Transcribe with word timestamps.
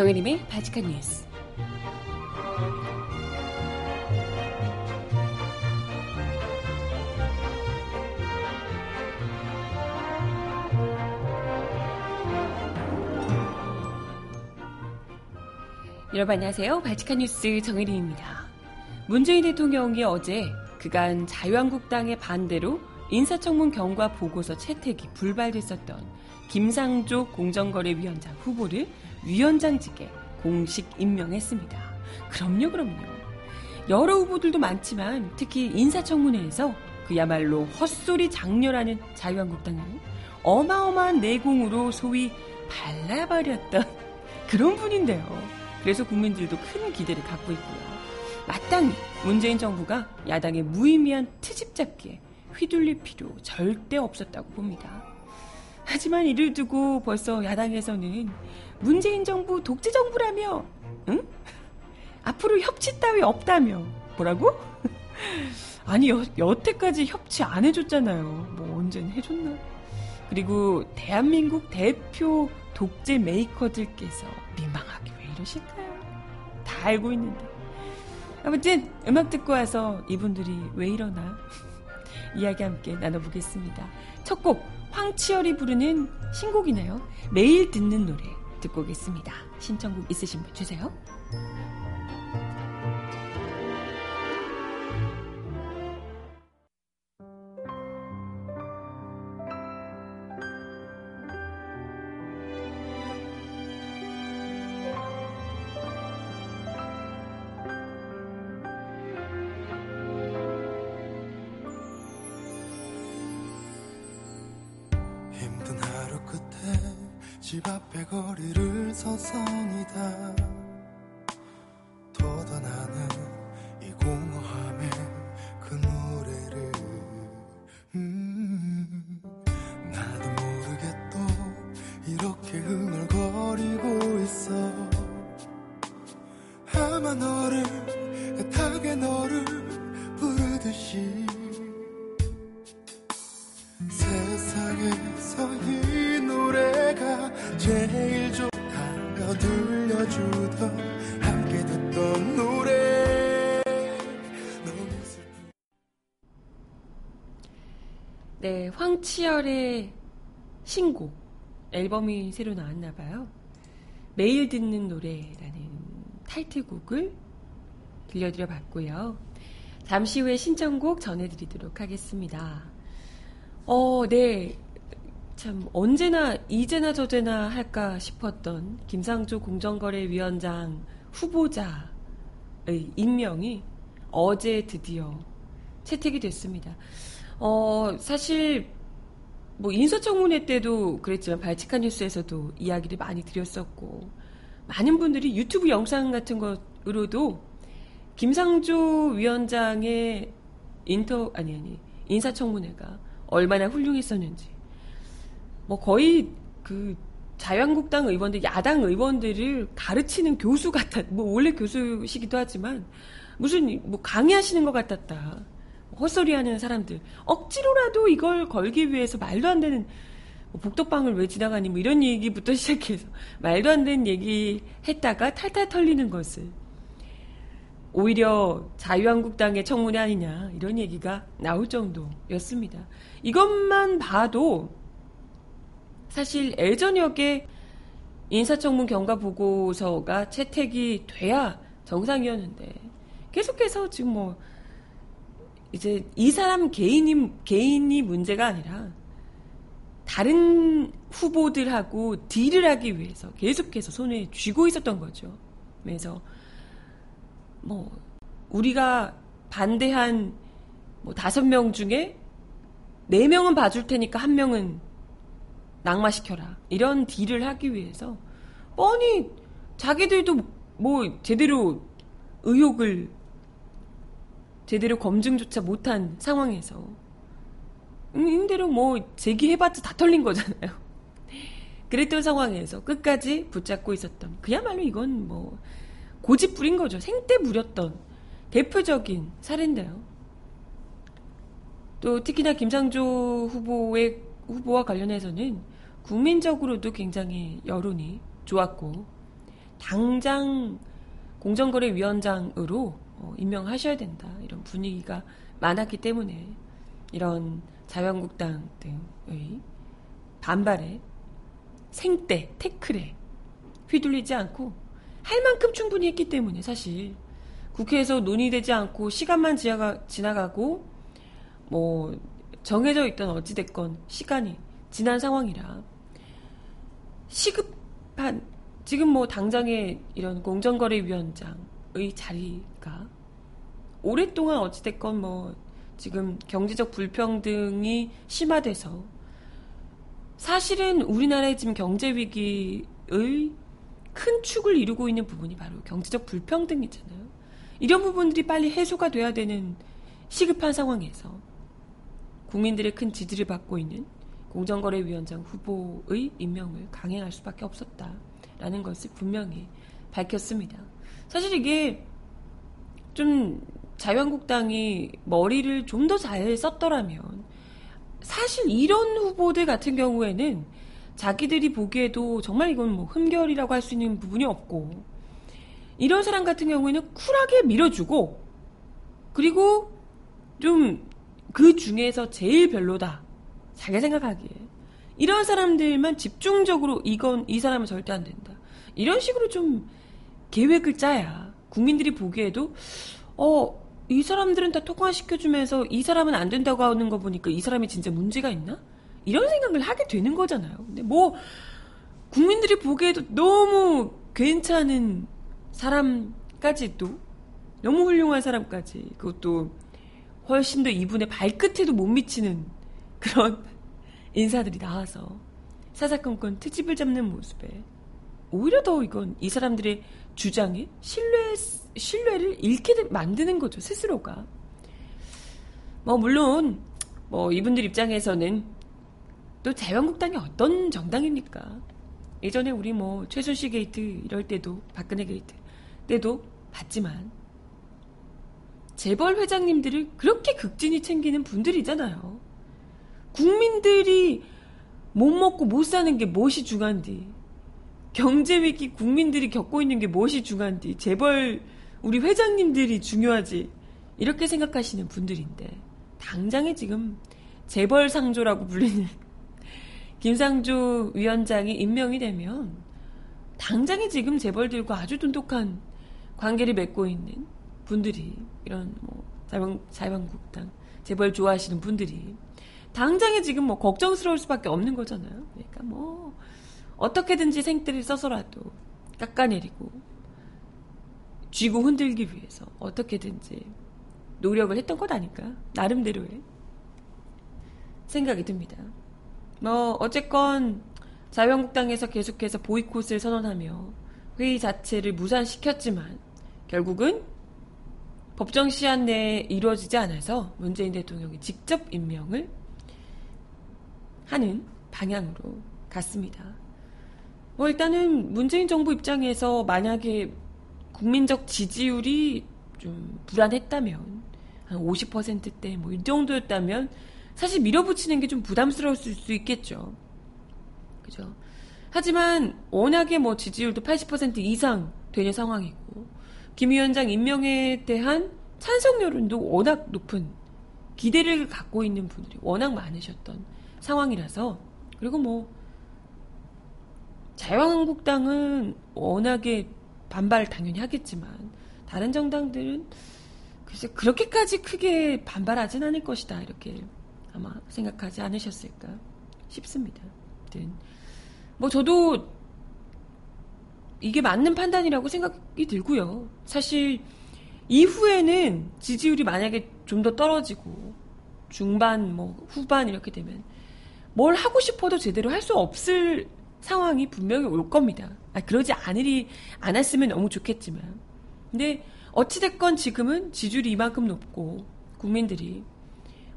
정혜림의 0.00 0.46
바지칸 0.48 0.84
뉴스. 0.84 1.26
여러분 16.14 16.32
안녕하세요. 16.32 16.80
바지칸 16.80 17.18
뉴스 17.18 17.60
정혜림입니다. 17.60 18.46
문재인 19.06 19.42
대통령이 19.42 20.02
어제 20.04 20.46
그간 20.78 21.26
자유한국당의 21.26 22.18
반대로 22.18 22.80
인사청문 23.10 23.70
경과 23.70 24.14
보고서 24.14 24.56
채택이 24.56 25.08
불발됐었던 25.12 26.06
김상조 26.48 27.26
공정거래위원장 27.32 28.34
후보를 28.40 28.88
위원장직에 29.24 30.10
공식 30.42 30.88
임명했습니다. 30.98 31.78
그럼요, 32.30 32.70
그럼요. 32.70 33.20
여러 33.88 34.14
후보들도 34.14 34.58
많지만 34.58 35.30
특히 35.36 35.66
인사청문회에서 35.74 36.74
그야말로 37.06 37.64
헛소리 37.64 38.30
장렬하는 38.30 38.98
자유한국당을 39.14 39.82
어마어마한 40.42 41.20
내공으로 41.20 41.90
소위 41.90 42.30
발라버렸던 42.70 43.84
그런 44.48 44.76
분인데요. 44.76 45.42
그래서 45.82 46.06
국민들도 46.06 46.56
큰 46.56 46.92
기대를 46.92 47.22
갖고 47.24 47.52
있고요. 47.52 47.90
마땅히 48.46 48.92
문재인 49.24 49.58
정부가 49.58 50.08
야당의 50.28 50.62
무의미한 50.62 51.28
트집 51.40 51.74
잡기에 51.74 52.20
휘둘릴 52.54 52.98
필요 53.02 53.30
절대 53.42 53.96
없었다고 53.96 54.50
봅니다. 54.50 55.09
하지만 55.90 56.24
이를 56.24 56.54
두고 56.54 57.00
벌써 57.00 57.44
야당에서는 57.44 58.30
문재인 58.78 59.24
정부 59.24 59.60
독재 59.60 59.90
정부라며, 59.90 60.64
응? 61.08 61.26
앞으로 62.22 62.60
협치 62.60 62.98
따위 63.00 63.22
없다며, 63.22 63.84
뭐라고? 64.16 64.52
아니, 65.86 66.08
여, 66.08 66.22
여태까지 66.38 67.06
협치 67.06 67.42
안 67.42 67.64
해줬잖아요. 67.64 68.22
뭐, 68.56 68.78
언젠 68.78 69.10
해줬나? 69.10 69.58
그리고 70.28 70.84
대한민국 70.94 71.68
대표 71.70 72.48
독재 72.72 73.18
메이커들께서 73.18 74.26
민망하게 74.56 75.12
왜 75.18 75.32
이러실까요? 75.34 76.00
다 76.64 76.86
알고 76.86 77.12
있는데. 77.12 77.44
아무튼, 78.44 78.88
음악 79.08 79.28
듣고 79.28 79.54
와서 79.54 80.00
이분들이 80.08 80.56
왜 80.74 80.88
이러나? 80.88 81.36
이야기 82.36 82.62
함께 82.62 82.94
나눠보겠습니다. 82.94 83.88
첫 84.22 84.40
곡, 84.40 84.64
황치열이 84.90 85.56
부르는 85.56 86.08
신곡이네요. 86.34 87.00
매일 87.32 87.70
듣는 87.70 88.06
노래 88.06 88.22
듣고 88.60 88.82
오겠습니다. 88.82 89.32
신청곡 89.58 90.10
있으신 90.10 90.42
분 90.42 90.52
주세요. 90.54 90.92
아마 137.10 137.14
너를 137.14 137.64
애타게 138.38 138.94
너를 138.94 139.44
부르듯이. 140.16 140.98
세상에서 143.88 145.52
이 145.54 146.20
노래가 146.20 147.56
제일 147.58 148.32
좋다며 148.32 149.34
들려주던 149.38 150.78
함께 151.20 151.58
듣던 151.66 152.36
노래. 152.36 153.62
네, 158.38 158.68
황치열의 158.68 159.92
신곡 160.62 161.12
앨범이 161.72 162.30
새로 162.30 162.54
나왔나 162.54 162.94
봐요. 162.94 163.26
매일 164.14 164.48
듣는 164.48 164.86
노래라는 164.86 165.69
타이틀곡을 166.30 167.12
들려드려 168.06 168.46
봤고요. 168.46 169.18
잠시 169.84 170.20
후에 170.20 170.36
신청곡 170.36 171.00
전해드리도록 171.00 171.80
하겠습니다. 171.80 172.62
어, 173.66 174.06
네. 174.08 174.56
참, 175.34 175.68
언제나, 175.72 176.36
이제나 176.48 176.92
저제나 176.92 177.48
할까 177.48 177.98
싶었던 177.98 178.78
김상조 178.86 179.40
공정거래위원장 179.40 180.84
후보자의 181.12 181.72
임명이 182.94 183.62
어제 184.10 184.66
드디어 184.66 185.18
채택이 185.82 186.20
됐습니다. 186.20 186.76
어, 187.38 187.96
사실, 187.98 188.68
뭐, 189.56 189.72
인사청문회 189.72 190.44
때도 190.44 191.00
그랬지만, 191.00 191.40
발칙한 191.40 191.80
뉴스에서도 191.80 192.52
이야기를 192.58 192.98
많이 192.98 193.22
드렸었고, 193.22 194.19
많은 194.70 194.98
분들이 194.98 195.36
유튜브 195.36 195.68
영상 195.68 196.10
같은 196.10 196.38
것으로도 196.38 197.42
김상조 198.16 199.08
위원장의 199.08 200.32
인터, 200.86 201.30
아니, 201.34 201.54
아니, 201.54 201.78
인사청문회가 202.08 202.98
얼마나 203.26 203.66
훌륭했었는지. 203.66 204.48
뭐 205.66 205.78
거의 205.78 206.28
그 206.62 206.96
자유한국당 207.38 208.06
의원들, 208.06 208.42
야당 208.44 208.82
의원들을 208.82 209.68
가르치는 209.74 210.38
교수 210.38 210.70
같았, 210.70 211.04
뭐 211.08 211.32
원래 211.32 211.52
교수시기도 211.52 212.36
하지만 212.36 212.84
무슨 213.38 213.80
뭐 213.84 214.00
강의하시는 214.02 214.64
것 214.64 214.72
같았다. 214.72 215.44
헛소리 215.98 216.32
하는 216.32 216.58
사람들. 216.58 217.00
억지로라도 217.24 218.08
이걸 218.08 218.48
걸기 218.48 218.92
위해서 218.92 219.18
말도 219.18 219.48
안 219.48 219.60
되는 219.60 219.86
뭐 220.52 220.60
복덕방을 220.60 221.14
왜 221.14 221.26
지나가니 221.26 221.68
뭐 221.68 221.78
이런 221.78 222.02
얘기부터 222.02 222.52
시작해서 222.54 223.06
말도 223.40 223.70
안 223.70 223.84
되는 223.84 224.06
얘기 224.06 224.62
했다가 224.86 225.34
탈탈 225.34 225.68
털리는 225.68 226.10
것을 226.10 226.48
오히려 227.92 228.68
자유한국당의 228.76 229.64
청문회 229.64 229.98
아니냐 229.98 230.50
이런 230.54 230.78
얘기가 230.78 231.26
나올 231.38 231.66
정도였습니다. 231.66 232.86
이것만 233.22 233.98
봐도 233.98 234.70
사실 236.08 236.54
예전역에 236.56 237.46
인사청문 238.30 238.86
경과 238.86 239.16
보고서가 239.16 240.30
채택이 240.30 241.04
돼야 241.08 241.60
정상이었는데 241.84 242.72
계속해서 243.32 243.90
지금 243.90 244.12
뭐 244.12 244.36
이제 245.72 246.04
이 246.14 246.30
사람 246.30 246.70
개인이 246.70 247.32
개인이 247.44 248.02
문제가 248.02 248.46
아니라 248.46 248.92
다른 250.10 250.92
후보들하고 251.12 252.26
딜을 252.26 252.68
하기 252.68 252.98
위해서 252.98 253.30
계속해서 253.34 253.92
손에 253.92 254.28
쥐고 254.32 254.66
있었던 254.66 254.98
거죠. 254.98 255.38
그래서 255.84 256.20
뭐 257.60 257.96
우리가 258.48 259.16
반대한 259.50 260.34
뭐 261.02 261.14
다섯 261.14 261.46
명 261.46 261.72
중에 261.72 262.18
네 263.06 263.28
명은 263.28 263.54
봐줄 263.54 263.86
테니까 263.86 264.18
한 264.18 264.34
명은 264.34 264.80
낙마시켜라 265.84 266.58
이런 266.70 267.06
딜을 267.06 267.46
하기 267.46 267.72
위해서 267.72 268.16
뻔히 268.74 269.30
자기들도 269.76 270.38
뭐 270.78 271.20
제대로 271.22 271.82
의혹을 272.42 273.10
제대로 274.66 274.98
검증조차 274.98 275.60
못한 275.60 276.16
상황에서 276.18 276.84
임대로 278.14 278.68
뭐 278.68 278.98
제기해봤자 279.16 279.82
다 279.82 279.94
털린 279.96 280.22
거잖아요. 280.22 280.70
그랬던 281.88 282.22
상황에서 282.22 282.82
끝까지 282.82 283.46
붙잡고 283.50 283.92
있었던 283.92 284.38
그야말로 284.40 284.82
이건 284.82 285.28
뭐 285.28 285.58
고집 286.22 286.54
부린 286.54 286.76
거죠. 286.76 287.00
생떼 287.00 287.38
부렸던 287.38 287.94
대표적인 288.50 289.30
사례인데요. 289.40 290.00
또 292.00 292.22
특히나 292.24 292.54
김상조 292.54 293.48
후보의 293.52 294.22
후보와 294.46 294.84
관련해서는 294.84 295.60
국민적으로도 296.02 296.92
굉장히 296.92 297.60
여론이 297.66 298.20
좋았고 298.44 299.04
당장 299.78 300.78
공정거래위원장으로 301.40 302.98
어, 303.16 303.34
임명하셔야 303.36 303.96
된다. 303.96 304.28
이런 304.42 304.62
분위기가 304.64 305.22
많았기 305.60 305.98
때문에 305.98 306.48
이런 307.12 307.62
자유한국당 307.90 308.70
등의 308.78 309.60
반발에 310.40 311.00
생떼, 311.90 312.54
태클에 312.56 313.16
휘둘리지 313.88 314.32
않고 314.32 314.72
할 315.24 315.42
만큼 315.42 315.72
충분히 315.72 316.06
했기 316.06 316.28
때문에 316.28 316.62
사실 316.62 317.16
국회에서 317.72 318.20
논의되지 318.20 318.72
않고 318.72 319.10
시간만 319.10 319.56
지나가, 319.56 320.06
지나가고 320.06 320.84
뭐 321.68 322.16
정해져 322.62 323.08
있던 323.08 323.30
어찌됐건 323.30 323.98
시간이 324.06 324.56
지난 324.92 325.18
상황이라 325.18 325.82
시급한 327.26 328.40
지금 328.84 329.08
뭐 329.08 329.26
당장의 329.26 330.00
이런 330.14 330.40
공정거래위원장의 330.44 332.14
자리가 332.14 333.08
오랫동안 334.02 334.58
어찌됐건 334.58 335.20
뭐 335.20 335.56
지금 336.00 336.38
경제적 336.46 336.92
불평등이 336.92 338.10
심화돼서 338.26 339.04
사실은 340.38 341.02
우리나라의 341.02 341.58
지금 341.58 341.74
경제 341.74 342.08
위기의 342.14 342.86
큰 344.14 344.42
축을 344.42 344.78
이루고 344.78 345.10
있는 345.10 345.26
부분이 345.26 345.56
바로 345.56 345.78
경제적 345.82 346.24
불평등이잖아요. 346.24 347.20
이런 347.80 348.02
부분들이 348.02 348.46
빨리 348.46 348.70
해소가 348.70 349.10
돼야 349.10 349.34
되는 349.34 349.76
시급한 350.30 350.72
상황에서 350.72 351.38
국민들의 352.46 352.94
큰 352.94 353.12
지지를 353.12 353.44
받고 353.44 353.76
있는 353.76 354.06
공정거래위원장 354.48 355.42
후보의 355.42 356.30
임명을 356.38 356.88
강행할 356.90 357.30
수밖에 357.30 357.66
없었다라는 357.66 358.82
것을 358.82 359.10
분명히 359.14 359.68
밝혔습니다. 360.12 360.78
사실 361.28 361.52
이게 361.52 362.06
좀 363.12 363.60
자유한국당이 364.00 365.12
머리를 365.24 365.86
좀 365.86 366.06
더 366.08 366.16
잘 366.18 366.56
썼더라면 366.56 367.44
사실 368.22 368.68
이런 368.70 369.16
후보들 369.18 369.66
같은 369.66 369.94
경우에는 369.96 370.64
자기들이 371.16 371.72
보기에도 371.72 372.40
정말 372.40 372.70
이건 372.70 372.92
뭐 372.92 373.04
흠결이라고 373.04 373.74
할 373.74 373.82
수 373.82 373.94
있는 373.94 374.18
부분이 374.18 374.44
없고 374.44 375.04
이런 375.98 376.22
사람 376.22 376.44
같은 376.44 376.68
경우에는 376.68 377.12
쿨하게 377.14 377.62
밀어주고 377.62 378.40
그리고 379.32 379.92
좀 380.60 381.10
그 381.52 381.74
중에서 381.74 382.30
제일 382.30 382.70
별로다. 382.70 383.22
자기 383.74 384.00
생각하기에. 384.00 384.48
이런 385.18 385.44
사람들만 385.44 386.16
집중적으로 386.16 387.00
이건 387.04 387.44
이 387.48 387.58
사람은 387.60 387.86
절대 387.86 388.12
안 388.12 388.22
된다. 388.24 388.52
이런 388.94 389.20
식으로 389.20 389.48
좀 389.48 389.88
계획을 390.50 390.96
짜야 390.96 391.52
국민들이 391.68 392.14
보기에도 392.14 392.72
어 393.36 393.79
이 394.10 394.24
사람들은 394.24 394.72
다 394.72 394.80
통과시켜주면서 394.80 395.86
이 395.88 396.02
사람은 396.02 396.34
안 396.34 396.48
된다고 396.48 396.82
하는 396.82 397.08
거 397.08 397.18
보니까 397.18 397.48
이 397.48 397.60
사람이 397.60 397.86
진짜 397.86 398.10
문제가 398.10 398.50
있나? 398.50 398.80
이런 399.24 399.48
생각을 399.48 399.80
하게 399.80 400.08
되는 400.08 400.34
거잖아요. 400.34 400.76
근데 400.78 401.02
뭐 401.02 401.34
국민들이 402.30 402.76
보기에도 402.80 403.22
너무 403.28 404.12
괜찮은 404.34 405.28
사람까지도 405.70 407.20
너무 407.82 408.02
훌륭한 408.02 408.40
사람까지 408.40 409.12
그것도 409.16 409.70
훨씬 410.48 410.82
더 410.82 410.90
이분의 410.90 411.28
발끝에도 411.28 411.92
못 411.92 412.06
미치는 412.06 412.66
그런 413.20 413.64
인사들이 414.34 414.80
나와서 414.80 415.38
사사건건 415.92 416.58
트집을 416.58 416.96
잡는 416.96 417.30
모습에 417.30 417.84
오히려 418.50 418.82
더 418.82 419.04
이건 419.04 419.36
이 419.38 419.48
사람들의 419.48 420.02
주장에 420.40 420.88
신뢰 421.02 421.54
신뢰를 421.98 422.64
잃게 422.64 422.94
만드는 423.10 423.58
거죠 423.58 423.78
스스로가 423.78 424.46
뭐 426.02 426.16
물론 426.16 426.80
뭐 427.28 427.52
이분들 427.52 427.84
입장에서는 427.84 428.64
또 429.62 429.74
자유한국당이 429.74 430.38
어떤 430.38 430.90
정당입니까? 430.90 431.78
예전에 432.42 432.70
우리 432.70 432.94
뭐 432.94 433.28
최순실 433.28 433.68
게이트 433.68 434.00
이럴 434.00 434.48
때도 434.48 434.80
박근혜 434.94 435.26
게이트 435.26 435.54
때도 436.06 436.42
봤지만 436.72 437.30
재벌 438.96 439.36
회장님들을 439.36 440.12
그렇게 440.16 440.54
극진히 440.54 441.02
챙기는 441.02 441.44
분들이잖아요. 441.44 442.40
국민들이 443.32 444.42
못 445.12 445.30
먹고 445.30 445.66
못 445.66 445.82
사는 445.82 446.16
게 446.16 446.24
무엇이 446.24 446.64
중요한디? 446.64 447.39
경제 448.12 448.62
위기 448.62 448.90
국민들이 448.92 449.50
겪고 449.50 449.82
있는 449.82 449.98
게 449.98 450.06
무엇이 450.06 450.42
중요한디? 450.42 450.96
재벌 450.96 451.60
우리 452.02 452.18
회장님들이 452.18 453.00
중요하지. 453.00 453.70
이렇게 454.18 454.46
생각하시는 454.46 455.08
분들인데 455.08 455.70
당장에 456.18 456.74
지금 456.74 457.18
재벌 457.66 458.08
상조라고 458.08 458.66
불리는 458.66 459.06
김상조 460.20 461.12
위원장이 461.14 461.72
임명이 461.72 462.18
되면 462.18 462.76
당장에 463.56 464.08
지금 464.08 464.38
재벌들과 464.38 464.98
아주 464.98 465.18
돈독한 465.18 465.80
관계를 466.36 466.74
맺고 466.74 467.06
있는 467.06 467.46
분들이 467.84 468.36
이런 468.64 468.94
뭐 469.00 469.24
자유한, 469.46 469.80
자유한국당 469.90 470.70
재벌 471.04 471.32
좋아하시는 471.32 471.80
분들이 471.80 472.36
당장에 472.92 473.40
지금 473.42 473.64
뭐 473.64 473.78
걱정스러울 473.78 474.38
수밖에 474.38 474.68
없는 474.68 474.94
거잖아요. 474.94 475.46
그러니까 475.54 475.82
뭐 475.82 476.34
어떻게든지 477.00 477.62
생떼를 477.62 478.02
써서라도 478.02 478.60
깎아내리고 479.18 479.90
쥐고 481.50 481.80
흔들기 481.80 482.32
위해서 482.32 482.64
어떻게든지 482.78 483.66
노력을 484.40 484.76
했던 484.76 484.96
것 484.96 485.10
아닐까 485.10 485.52
나름대로의 485.74 486.42
생각이 488.06 488.44
듭니다. 488.44 488.76
뭐 489.60 489.92
어쨌건 489.94 490.82
자유한국당에서 491.30 492.06
계속해서 492.06 492.58
보이콧을 492.58 493.18
선언하며 493.18 493.92
회의 494.38 494.58
자체를 494.58 495.12
무산시켰지만 495.12 496.18
결국은 496.68 497.22
법정 498.36 498.68
시한 498.68 499.06
내에 499.06 499.40
이루어지지 499.40 499.96
않아서 499.96 500.54
문재인 500.58 500.92
대통령이 500.92 501.40
직접 501.40 501.82
임명을 501.92 502.48
하는 504.26 504.66
방향으로 504.90 505.58
갔습니다. 505.88 506.59
뭐 507.60 507.68
일단은 507.68 508.32
문재인 508.32 508.66
정부 508.66 508.90
입장에서 508.90 509.64
만약에 509.64 510.32
국민적 510.92 511.46
지지율이 511.46 512.42
좀 512.78 513.20
불안했다면 513.26 514.22
한 514.64 514.78
50%대 514.78 515.76
뭐 515.76 515.92
이 515.92 516.02
정도였다면 516.02 516.88
사실 517.34 517.60
밀어붙이는 517.60 518.18
게 518.20 518.28
좀 518.28 518.42
부담스러울 518.42 518.96
수 518.96 519.34
있겠죠. 519.34 519.92
그죠? 521.02 521.34
하지만 521.90 522.58
워낙에 522.70 523.18
뭐 523.18 523.36
지지율도 523.36 523.82
80% 523.82 524.38
이상 524.38 524.90
되는 525.12 525.30
상황이고 525.30 526.06
김 526.56 526.70
위원장 526.70 527.10
임명에 527.10 527.84
대한 527.84 528.30
찬성 528.58 529.02
여론도 529.02 529.50
워낙 529.50 529.84
높은 529.90 530.30
기대를 530.96 531.48
갖고 531.48 531.84
있는 531.84 532.08
분들이 532.08 532.38
워낙 532.40 532.72
많으셨던 532.72 533.44
상황이라서 533.80 534.58
그리고 534.98 535.18
뭐 535.18 535.59
자유한국당은 537.40 538.74
워낙에 538.94 539.66
반발 540.10 540.44
당연히 540.44 540.78
하겠지만 540.78 541.50
다른 541.86 542.12
정당들은 542.12 542.86
글쎄 543.64 543.88
그렇게까지 543.88 544.58
크게 544.58 545.24
반발하진 545.24 545.82
않을 545.82 546.04
것이다 546.04 546.42
이렇게 546.42 546.82
아마 547.32 547.54
생각하지 547.68 548.20
않으셨을까 548.20 548.88
싶습니다. 549.48 550.02
뭐 551.56 551.70
저도 551.70 552.28
이게 554.02 554.20
맞는 554.20 554.54
판단이라고 554.54 555.08
생각이 555.08 555.66
들고요. 555.66 556.28
사실 556.44 557.00
이후에는 557.68 558.70
지지율이 558.80 559.24
만약에 559.24 559.70
좀 559.86 560.02
더 560.02 560.14
떨어지고 560.14 560.94
중반 561.48 562.14
뭐 562.14 562.36
후반 562.48 562.88
이렇게 562.88 563.10
되면 563.10 563.42
뭘 564.12 564.34
하고 564.34 564.60
싶어도 564.60 564.98
제대로 564.98 565.30
할 565.30 565.40
수 565.40 565.54
없을 565.54 566.28
상황이 566.60 567.08
분명히 567.08 567.46
올 567.46 567.68
겁니다. 567.68 568.10
아, 568.32 568.40
그러지 568.40 568.72
않으리 568.72 569.28
않았으면 569.60 570.10
너무 570.10 570.28
좋겠지만. 570.28 571.00
근데 571.50 571.84
어찌됐건 572.12 572.76
지금은 572.76 573.32
지지율이 573.32 573.70
이만큼 573.70 574.06
높고 574.06 574.64
국민들이 574.98 575.64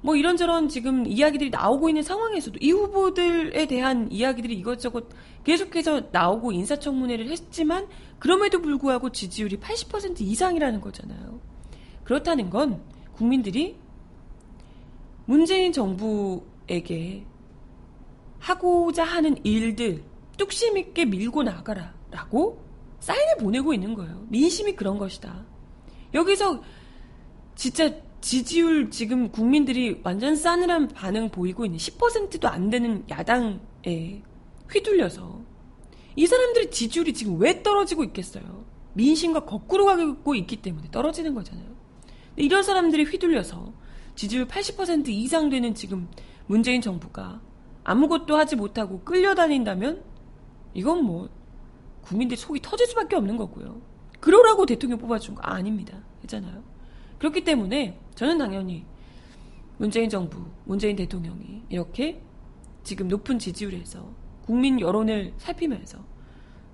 뭐 0.02 0.16
이런저런 0.16 0.68
지금 0.68 1.08
이야기들이 1.08 1.50
나오고 1.50 1.90
있는 1.90 2.04
상황에서도 2.04 2.58
이 2.60 2.72
후보들에 2.72 3.66
대한 3.68 4.12
이야기들이 4.12 4.54
이것저것 4.56 5.08
계속해서 5.46 6.10
나오고 6.12 6.52
인사청문회를 6.52 7.30
했지만 7.30 7.88
그럼에도 8.20 8.62
불구하고 8.62 9.12
지지율이 9.12 9.58
80% 9.58 10.20
이상이라는 10.20 10.82
거잖아요. 10.82 11.40
그렇다는 12.04 12.50
건 12.50 12.84
국민들이 13.14 13.78
문재인 15.26 15.72
정부에게 15.72 17.26
하고자 18.40 19.06
하는 19.06 19.38
일들 19.46 20.04
뚝심 20.38 20.78
있게 20.78 21.06
밀고 21.06 21.44
나가라 21.44 21.94
라고 22.12 22.64
사인을 23.00 23.38
보내고 23.40 23.74
있는 23.74 23.94
거예요. 23.94 24.26
민심이 24.30 24.76
그런 24.76 24.98
것이다. 24.98 25.46
여기서 26.14 26.64
진짜 27.56 27.94
지지율 28.22 28.90
지금 28.90 29.30
국민들이 29.30 30.00
완전 30.04 30.36
싸늘한 30.36 30.88
반응 30.90 31.30
보이고 31.30 31.66
있는 31.66 31.78
10%도 31.78 32.48
안 32.48 32.70
되는 32.70 33.04
야당에 33.10 34.24
휘둘려서 34.72 35.42
이 36.16 36.26
사람들의 36.26 36.72
지지율이 36.72 37.14
지금 37.14 37.40
왜 37.40 37.62
떨어지고 37.62 38.04
있겠어요? 38.06 38.66
민심과 38.94 39.46
거꾸로 39.46 39.86
가고 39.86 40.36
있기 40.36 40.62
때문에 40.62 40.90
떨어지는 40.92 41.34
거잖아요. 41.34 41.66
이런 42.38 42.64
사람들이 42.64 43.04
휘둘려서 43.04 43.74
지지율 44.16 44.48
80% 44.48 45.10
이상 45.10 45.50
되는 45.50 45.74
지금 45.74 46.08
문재인 46.46 46.82
정부가 46.82 47.42
아무것도 47.84 48.38
하지 48.38 48.56
못하고 48.56 49.02
끌려다닌다면 49.02 50.04
이건 50.74 51.04
뭐 51.04 51.30
국민들 52.02 52.38
속이 52.38 52.62
터질 52.62 52.88
수밖에 52.88 53.16
없는 53.16 53.38
거고요. 53.38 53.82
그러라고 54.20 54.66
대통령 54.66 55.00
뽑아준 55.00 55.36
거 55.36 55.42
아닙니다. 55.42 55.98
그잖아요. 56.22 56.64
그렇기 57.20 57.44
때문에 57.44 58.00
저는 58.16 58.38
당연히 58.38 58.86
문재인 59.78 60.10
정부, 60.10 60.46
문재인 60.66 60.96
대통령이 60.96 61.64
이렇게 61.70 62.22
지금 62.84 63.08
높은 63.08 63.40
지지율에서 63.40 64.14
국민 64.46 64.80
여론을 64.80 65.34
살피면서 65.38 66.00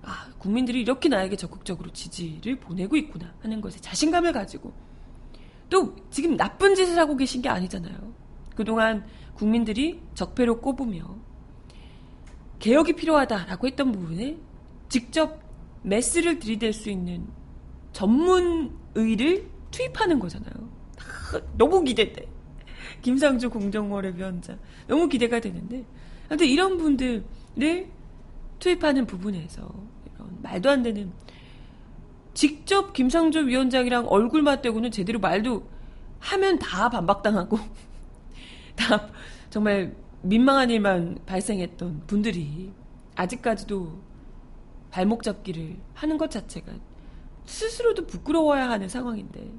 아, 0.01 0.32
국민들이 0.38 0.82
이렇게 0.82 1.10
나에게 1.10 1.36
적극적으로 1.36 1.91
지지를 1.91 2.60
보내고 2.60 2.96
있구나 2.96 3.34
하는 3.41 3.62
것에 3.62 3.79
자신감을 3.79 4.32
가지고 4.32 4.74
또 5.70 5.96
지금 6.10 6.36
나쁜 6.36 6.74
짓을 6.74 6.98
하고 6.98 7.15
계신 7.15 7.41
게 7.41 7.50
아니잖아요. 7.50 8.13
그동안 8.56 9.06
국민들이 9.36 10.01
적폐로 10.15 10.60
꼽으며 10.62 11.18
개혁이 12.60 12.94
필요하다라고 12.94 13.68
했던 13.68 13.92
부분에 13.92 14.38
직접 14.89 15.42
메스를 15.82 16.39
들이댈 16.39 16.74
수 16.74 16.89
있는 16.89 17.28
전문의를 17.94 19.50
투입하는 19.72 20.20
거잖아요. 20.20 20.54
너무 21.58 21.84
기대돼. 21.84 22.28
김상조 23.01 23.50
공정거래 23.50 24.13
위원장. 24.16 24.60
너무 24.88 25.08
기대가 25.08 25.39
되는데. 25.39 25.86
근데 26.28 26.46
이런 26.46 26.78
분들을 26.78 27.24
투입하는 28.60 29.06
부분에서 29.06 29.62
이런 30.06 30.42
말도 30.42 30.70
안 30.70 30.84
되는 30.84 31.12
직접 32.34 32.94
김상조 32.94 33.39
위원장이랑 33.42 34.08
얼굴 34.08 34.42
맞대고는 34.42 34.92
제대로 34.92 35.20
말도 35.20 35.68
하면 36.20 36.60
다 36.60 36.89
반박당하고 36.89 37.58
다 38.75 39.10
정말 39.50 39.96
민망한 40.22 40.70
일만 40.70 41.20
발생했던 41.26 42.04
분들이 42.08 42.72
아직까지도 43.16 44.00
발목 44.92 45.24
잡기를 45.24 45.78
하는 45.94 46.18
것 46.18 46.32
자체가 46.32 46.74
스스로도 47.46 48.06
부끄러워야 48.06 48.70
하는 48.70 48.88
상황인데. 48.90 49.52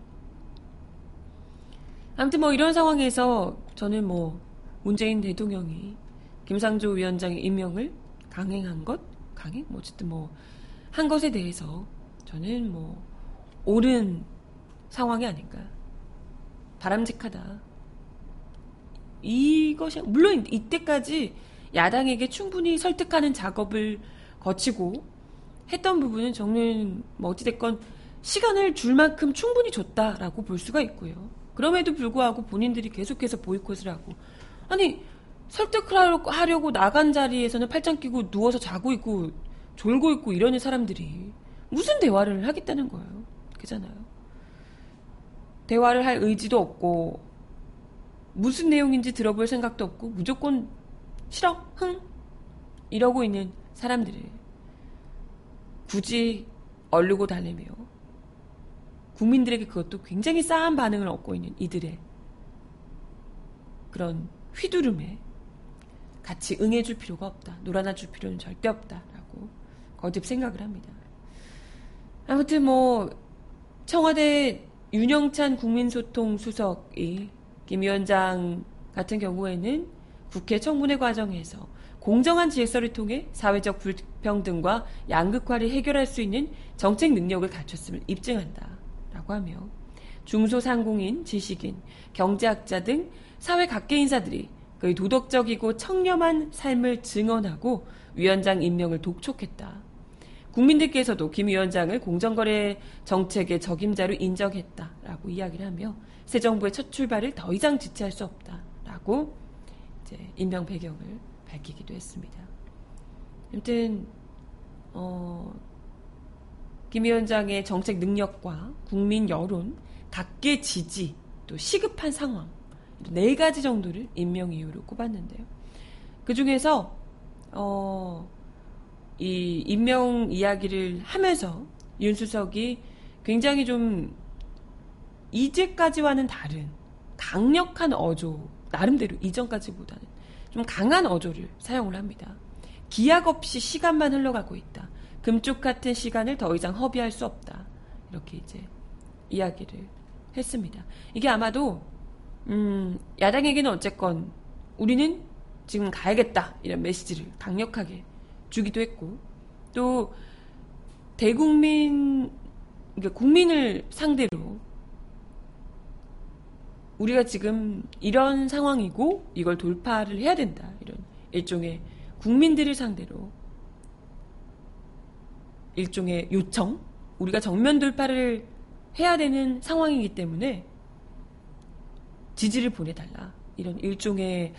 아무튼 2.17 2.40
뭐 2.40 2.52
이런 2.52 2.73
상황에서 2.73 3.57
저는 3.75 4.07
뭐 4.07 4.40
문재인 4.83 5.21
대통령이 5.21 5.97
김상조 6.47 6.90
위원장의 6.90 7.43
임명을 7.43 7.93
강행한 8.29 8.85
것, 8.85 9.00
강행? 9.35 9.64
뭐 9.69 9.79
어쨌든 9.79 10.09
뭐 10.09 10.31
한 10.90 11.07
것에 11.07 11.31
대해서 11.31 11.87
저는 12.25 12.73
뭐 12.73 13.00
옳은 13.64 14.25
상황이 14.88 15.25
아닌가. 15.26 15.59
바람직하다. 16.81 17.61
이것이 19.22 20.00
물론 20.02 20.44
이때까지 20.50 21.34
야당에게 21.74 22.28
충분히 22.28 22.78
설득하는 22.78 23.32
작업을 23.32 23.98
거치고 24.40 25.04
했던 25.72 26.00
부분은 26.00 26.32
저는 26.32 27.02
뭐 27.16 27.30
어찌됐건 27.30 27.80
시간을 28.22 28.74
줄 28.74 28.94
만큼 28.94 29.32
충분히 29.32 29.70
줬다라고 29.70 30.42
볼 30.42 30.58
수가 30.58 30.80
있고요. 30.82 31.14
그럼에도 31.54 31.94
불구하고 31.94 32.42
본인들이 32.42 32.90
계속해서 32.90 33.38
보이콧을 33.38 33.88
하고 33.88 34.12
아니 34.68 35.02
설득을 35.48 36.24
하려고 36.26 36.70
나간 36.70 37.12
자리에서는 37.12 37.68
팔짱 37.68 37.98
끼고 37.98 38.30
누워서 38.30 38.58
자고 38.58 38.92
있고 38.92 39.30
졸고 39.76 40.12
있고 40.12 40.32
이러는 40.32 40.58
사람들이 40.58 41.32
무슨 41.70 41.98
대화를 42.00 42.46
하겠다는 42.46 42.88
거예요. 42.88 43.24
그잖아요. 43.58 43.92
대화를 45.66 46.04
할 46.04 46.18
의지도 46.22 46.58
없고 46.58 47.20
무슨 48.32 48.70
내용인지 48.70 49.12
들어볼 49.12 49.46
생각도 49.46 49.84
없고 49.84 50.10
무조건 50.10 50.68
싫어 51.28 51.52
흥 51.76 52.00
이러고 52.90 53.25
있는 53.25 53.52
사람들을 53.75 54.20
굳이 55.88 56.46
얼르고 56.90 57.26
달래며 57.26 57.64
국민들에게 59.14 59.66
그것도 59.66 60.02
굉장히 60.02 60.42
싸한 60.42 60.76
반응을 60.76 61.06
얻고 61.08 61.34
있는 61.34 61.54
이들의 61.58 61.99
그런 63.90 64.28
휘두름에 64.54 65.18
같이 66.22 66.56
응해줄 66.60 66.96
필요가 66.96 67.26
없다. 67.26 67.58
놀아나줄 67.62 68.10
필요는 68.10 68.38
절대 68.38 68.68
없다라고 68.68 69.49
거듭 69.96 70.25
생각을 70.25 70.60
합니다. 70.60 70.90
아무튼 72.26 72.64
뭐 72.64 73.10
청와대 73.87 74.64
윤영찬 74.92 75.56
국민소통 75.56 76.38
수석이 76.38 77.30
김 77.70 77.82
위원장 77.82 78.64
같은 78.96 79.20
경우에는 79.20 79.86
국회 80.28 80.58
청문회 80.58 80.96
과정에서 80.96 81.68
공정한 82.00 82.50
질서를 82.50 82.92
통해 82.92 83.28
사회적 83.30 83.78
불평등과 83.78 84.86
양극화를 85.08 85.70
해결할 85.70 86.04
수 86.04 86.20
있는 86.20 86.50
정책 86.76 87.12
능력을 87.12 87.48
갖췄음을 87.48 88.00
입증한다라고 88.08 89.34
하며 89.34 89.68
중소상공인, 90.24 91.24
지식인, 91.24 91.76
경제학자 92.12 92.82
등 92.82 93.08
사회 93.38 93.68
각계 93.68 93.98
인사들이 93.98 94.48
그의 94.80 94.96
도덕적이고 94.96 95.76
청렴한 95.76 96.48
삶을 96.50 97.02
증언하고 97.02 97.86
위원장 98.16 98.64
임명을 98.64 99.00
독촉했다. 99.00 99.80
국민들께서도 100.50 101.30
김 101.30 101.46
위원장을 101.46 101.96
공정거래 102.00 102.80
정책의 103.04 103.60
적임자로 103.60 104.14
인정했다라고 104.14 105.30
이야기를 105.30 105.64
하며 105.64 105.94
새 106.30 106.38
정부의 106.38 106.70
첫 106.70 106.92
출발을 106.92 107.34
더 107.34 107.52
이상 107.52 107.76
지체할 107.76 108.12
수 108.12 108.22
없다라고 108.22 109.34
이제 110.04 110.16
임명 110.37 110.64
배경을 110.64 111.18
밝히기도 111.49 111.92
했습니다. 111.92 112.38
아무튼 113.52 114.06
어, 114.92 115.52
김 116.88 117.02
위원장의 117.02 117.64
정책 117.64 117.99
능력과 117.99 118.72
국민 118.87 119.28
여론, 119.28 119.76
각계 120.08 120.60
지지, 120.60 121.16
또 121.49 121.56
시급한 121.56 122.12
상황 122.12 122.49
네 123.10 123.34
가지 123.34 123.60
정도를 123.60 124.06
임명 124.14 124.52
이유로 124.52 124.84
꼽았는데요. 124.84 125.44
그 126.25 126.32
중에서 126.32 126.96
어, 127.50 128.30
이 129.18 129.64
임명 129.66 130.30
이야기를 130.30 131.00
하면서 131.02 131.66
윤 132.00 132.14
수석이 132.14 132.78
굉장히 133.25 133.66
좀 133.66 134.14
이제까지와는 135.32 136.26
다른 136.26 136.68
강력한 137.16 137.92
어조 137.92 138.49
나름대로 138.70 139.16
이전까지보다는 139.20 140.02
좀 140.50 140.64
강한 140.66 141.06
어조를 141.06 141.49
사용을 141.58 141.94
합니다. 141.96 142.34
기약 142.88 143.28
없이 143.28 143.60
시간만 143.60 144.12
흘러가고 144.12 144.56
있다. 144.56 144.88
금쪽 145.22 145.60
같은 145.60 145.94
시간을 145.94 146.38
더 146.38 146.54
이상 146.54 146.75
허비할 146.75 147.10
수 147.10 147.25
없다. 147.25 147.66
이렇게 148.10 148.38
이제 148.38 148.66
이야기를 149.28 149.87
했습니다. 150.37 150.84
이게 151.14 151.28
아마도 151.28 151.82
음, 152.49 152.99
야당에게는 153.20 153.70
어쨌건 153.70 154.32
우리는 154.78 155.22
지금 155.66 155.90
가야겠다 155.90 156.56
이런 156.62 156.82
메시지를 156.82 157.30
강력하게 157.38 158.02
주기도 158.49 158.80
했고 158.80 159.18
또 159.72 160.12
대국민 161.16 162.32
국민을 163.14 163.87
상대로 163.90 164.58
우리가 167.00 167.25
지금 167.25 167.83
이런 168.00 168.47
상황이고 168.47 169.30
이걸 169.35 169.57
돌파를 169.57 170.19
해야 170.19 170.35
된다. 170.35 170.71
이런 170.80 170.99
일종의 171.33 171.80
국민들을 172.19 172.75
상대로 172.75 173.30
일종의 175.76 176.28
요청, 176.30 176.78
우리가 177.19 177.40
정면 177.40 177.78
돌파를 177.78 178.47
해야 178.99 179.16
되는 179.16 179.62
상황이기 179.62 180.11
때문에 180.14 180.66
지지를 182.35 182.71
보내달라. 182.71 183.33
이런 183.57 183.78
일종의 183.80 184.54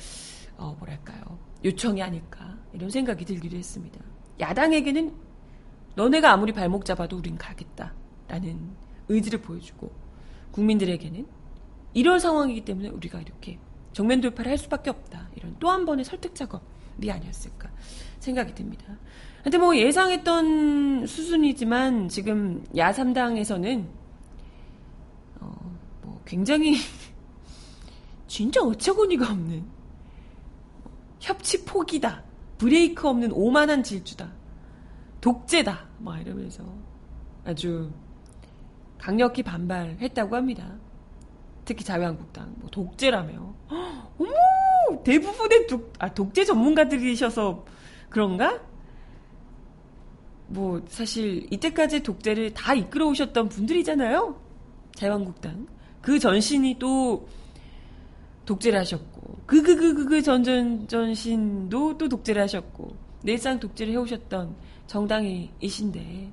어, 0.57 0.75
뭐랄까요 0.77 1.39
요청이 1.63 2.01
아닐까 2.03 2.57
이런 2.73 2.89
생각이 2.89 3.23
들기도 3.23 3.55
했습니다. 3.57 3.99
야당에게는 4.39 5.13
너네가 5.95 6.31
아무리 6.31 6.53
발목 6.53 6.85
잡아도 6.85 7.17
우린 7.17 7.37
가겠다 7.37 7.93
라는 8.27 8.71
의지를 9.09 9.41
보여주고 9.41 9.91
국민들에게는 10.51 11.40
이런 11.93 12.19
상황이기 12.19 12.65
때문에 12.65 12.89
우리가 12.89 13.19
이렇게 13.19 13.59
정면 13.93 14.21
돌파를 14.21 14.51
할 14.51 14.57
수밖에 14.57 14.89
없다. 14.89 15.29
이런 15.35 15.55
또 15.59 15.69
한 15.69 15.85
번의 15.85 16.05
설득 16.05 16.35
작업 16.35 16.61
아니었을까 17.09 17.69
생각이 18.19 18.53
듭니다. 18.53 18.85
근데 19.43 19.57
뭐 19.57 19.75
예상했던 19.75 21.07
수준이지만 21.07 22.09
지금 22.09 22.63
야삼당에서는 22.75 23.87
어, 25.39 25.77
뭐 26.03 26.21
굉장히 26.25 26.75
진짜 28.27 28.61
어처구니가 28.61 29.31
없는 29.31 29.65
협치 31.19 31.65
포기다. 31.65 32.23
브레이크 32.57 33.07
없는 33.07 33.31
오만한 33.31 33.83
질주다. 33.83 34.31
독재다. 35.21 35.87
막 35.99 36.21
이러면서 36.21 36.63
아주 37.43 37.91
강력히 38.99 39.41
반발했다고 39.41 40.35
합니다. 40.35 40.77
특히 41.71 41.85
자유한국당 41.85 42.53
뭐 42.57 42.69
독재라며. 42.69 43.55
어머 44.19 45.03
대부분의 45.05 45.67
독, 45.67 45.93
아, 45.99 46.13
독재 46.13 46.43
전문가들이셔서 46.43 47.63
그런가? 48.09 48.59
뭐 50.47 50.81
사실 50.89 51.47
이때까지 51.49 52.03
독재를 52.03 52.53
다 52.53 52.73
이끌어 52.73 53.07
오셨던 53.07 53.47
분들이잖아요. 53.47 54.35
자유한국당 54.95 55.65
그 56.01 56.19
전신이 56.19 56.77
또 56.77 57.25
독재를 58.45 58.77
하셨고 58.79 59.39
그 59.45 59.63
그 59.63 59.77
그그 59.77 60.21
전전 60.21 60.89
전신도 60.89 61.97
또 61.97 62.09
독재를 62.09 62.41
하셨고 62.41 62.97
내상 63.23 63.61
독재를 63.61 63.93
해오셨던 63.93 64.55
정당이신데 64.87 66.31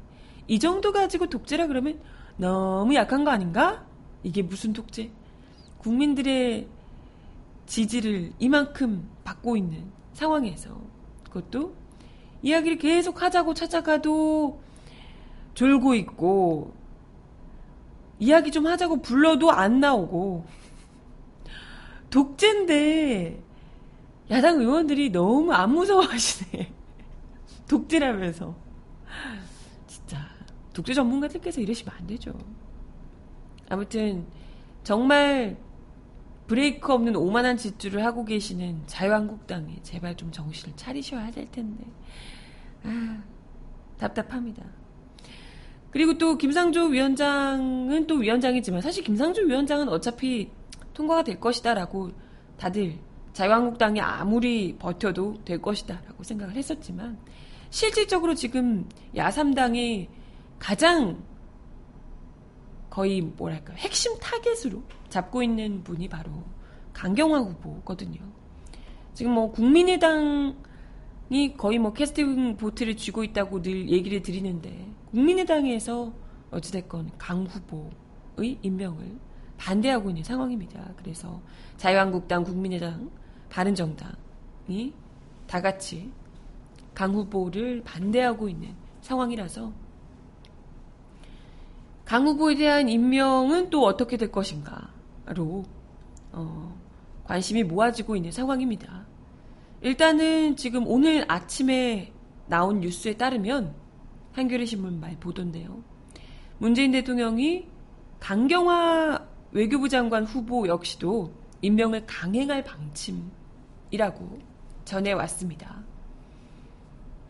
이 0.49 0.59
정도 0.59 0.91
가지고 0.91 1.29
독재라 1.29 1.69
그러면 1.69 2.01
너무 2.39 2.93
약한 2.97 3.23
거 3.23 3.31
아닌가? 3.31 3.87
이게 4.25 4.43
무슨 4.43 4.73
독재? 4.73 5.13
국민들의 5.89 6.69
지지를 7.65 8.33
이만큼 8.39 9.09
받고 9.25 9.57
있는 9.57 9.91
상황에서 10.13 10.79
그것도 11.25 11.75
이야기를 12.43 12.77
계속 12.77 13.23
하자고 13.23 13.55
찾아가도 13.55 14.61
졸고 15.55 15.95
있고 15.95 16.75
이야기 18.19 18.51
좀 18.51 18.67
하자고 18.67 19.01
불러도 19.01 19.51
안 19.51 19.81
나오고 19.81 20.45
독재인데 22.11 23.43
야당 24.31 24.61
의원들이 24.61 25.11
너무 25.11 25.55
안 25.55 25.73
무서워하시네. 25.73 26.71
독재라면서. 27.67 28.55
진짜 29.87 30.19
독재 30.75 30.93
전문가들께서 30.93 31.63
이러시면 31.63 31.95
안 31.99 32.07
되죠. 32.07 32.35
아무튼 33.71 34.27
정말 34.85 35.57
브레이크 36.49 36.93
없는 36.93 37.15
오만한 37.15 37.59
짓줄을 37.59 38.05
하고 38.05 38.25
계시는 38.25 38.83
자유한국당에 38.87 39.77
제발 39.83 40.17
좀 40.17 40.33
정신을 40.33 40.75
차리셔야 40.77 41.31
될 41.31 41.49
텐데. 41.51 41.85
아, 42.83 43.23
답답합니다. 43.99 44.65
그리고 45.91 46.17
또 46.17 46.37
김상조 46.37 46.87
위원장은 46.87 48.07
또 48.07 48.17
위원장이지만 48.17 48.81
사실 48.81 49.05
김상조 49.05 49.43
위원장은 49.43 49.89
어차피 49.91 50.51
통과가 50.95 51.23
될 51.23 51.39
것이다라고 51.39 52.13
다들 52.57 52.99
자유한국당이 53.35 54.01
아무리 54.01 54.77
버텨도 54.79 55.45
될 55.45 55.61
것이다라고 55.61 56.23
생각을 56.23 56.57
했었지만 56.57 57.19
실질적으로 57.71 58.35
지금 58.35 58.89
야삼당이 59.15 60.09
가장 60.59 61.23
거의 62.99 63.21
뭐랄까 63.21 63.75
핵심 63.75 64.19
타겟으로 64.19 64.83
잡고 65.09 65.41
있는 65.45 65.85
분이 65.85 66.09
바로 66.09 66.33
강경화 66.93 67.39
후보거든요. 67.39 68.19
지금 69.15 69.35
뭐 69.35 69.53
국민의당이 69.53 70.57
거의 71.57 71.79
뭐 71.79 71.93
캐스팅 71.93 72.57
보트를 72.57 72.97
쥐고 72.97 73.23
있다고 73.23 73.63
늘 73.63 73.89
얘기를 73.89 74.21
드리는데 74.21 74.85
국민의당에서 75.13 76.13
어찌됐건 76.51 77.13
강 77.19 77.45
후보의 77.45 78.59
임명을 78.63 79.17
반대하고 79.59 80.09
있는 80.09 80.25
상황입니다. 80.25 80.93
그래서 80.97 81.41
자유한국당, 81.77 82.43
국민의당, 82.43 83.13
바른정당이 83.49 84.93
다 85.47 85.61
같이 85.61 86.11
강 86.95 87.15
후보를 87.15 87.81
반대하고 87.85 88.49
있는 88.49 88.75
상황이라서 89.03 89.73
강 92.09 92.27
후보에 92.27 92.55
대한 92.55 92.89
임명은 92.89 93.69
또 93.69 93.85
어떻게 93.85 94.17
될 94.17 94.33
것인가로 94.33 95.63
어, 96.33 96.81
관심이 97.25 97.63
모아지고 97.65 98.17
있는 98.17 98.33
상황입니다. 98.33 99.05
일단은 99.83 100.57
지금 100.57 100.87
오늘 100.87 101.31
아침에 101.31 102.11
나온 102.47 102.81
뉴스에 102.81 103.19
따르면 103.19 103.75
한겨레 104.33 104.65
신문 104.65 105.01
말 105.01 105.21
보던데요. 105.21 105.85
문재인 106.57 106.93
대통령이 106.93 107.67
강경화 108.21 109.27
외교부 109.53 109.91
장관 109.91 110.25
후보 110.25 110.67
역시도 110.67 111.31
임명을 111.61 112.07
강행할 112.07 112.65
방침이라고 112.65 114.39
전해왔습니다. 114.87 115.85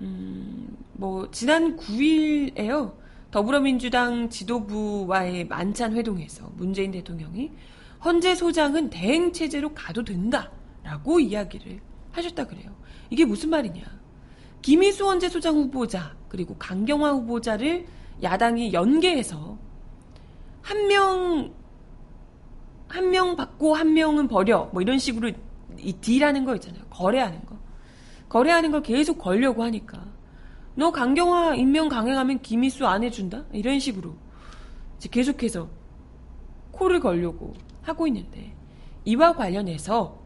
음, 0.02 0.76
뭐, 0.92 1.28
지난 1.32 1.76
9일에요. 1.76 3.07
더불어민주당 3.30 4.30
지도부와의 4.30 5.46
만찬 5.48 5.94
회동에서 5.96 6.50
문재인 6.56 6.90
대통령이 6.92 7.50
헌재 8.04 8.34
소장은 8.34 8.90
대행 8.90 9.32
체제로 9.32 9.74
가도 9.74 10.04
된다라고 10.04 11.20
이야기를 11.20 11.80
하셨다 12.12 12.46
그래요. 12.46 12.74
이게 13.10 13.24
무슨 13.24 13.50
말이냐? 13.50 13.82
김희수 14.62 15.06
헌재 15.06 15.28
소장 15.28 15.56
후보자 15.56 16.16
그리고 16.28 16.56
강경화 16.56 17.12
후보자를 17.12 17.86
야당이 18.22 18.72
연계해서 18.72 19.58
한 20.62 20.86
명 20.88 21.52
한 22.88 23.10
명 23.10 23.36
받고 23.36 23.74
한 23.74 23.92
명은 23.92 24.28
버려. 24.28 24.70
뭐 24.72 24.80
이런 24.80 24.98
식으로 24.98 25.30
이 25.78 25.92
딜하는 25.92 26.44
거 26.46 26.54
있잖아요. 26.54 26.82
거래하는 26.88 27.44
거. 27.44 27.56
거래하는 28.30 28.70
걸 28.70 28.82
계속 28.82 29.18
걸려고 29.18 29.62
하니까. 29.62 30.06
너 30.78 30.92
강경화 30.92 31.56
임명 31.56 31.88
강행하면 31.88 32.40
김희수 32.40 32.86
안 32.86 33.02
해준다? 33.02 33.44
이런 33.52 33.80
식으로 33.80 34.14
계속해서 35.10 35.68
코를 36.70 37.00
걸려고 37.00 37.52
하고 37.82 38.06
있는데 38.06 38.54
이와 39.04 39.34
관련해서 39.34 40.22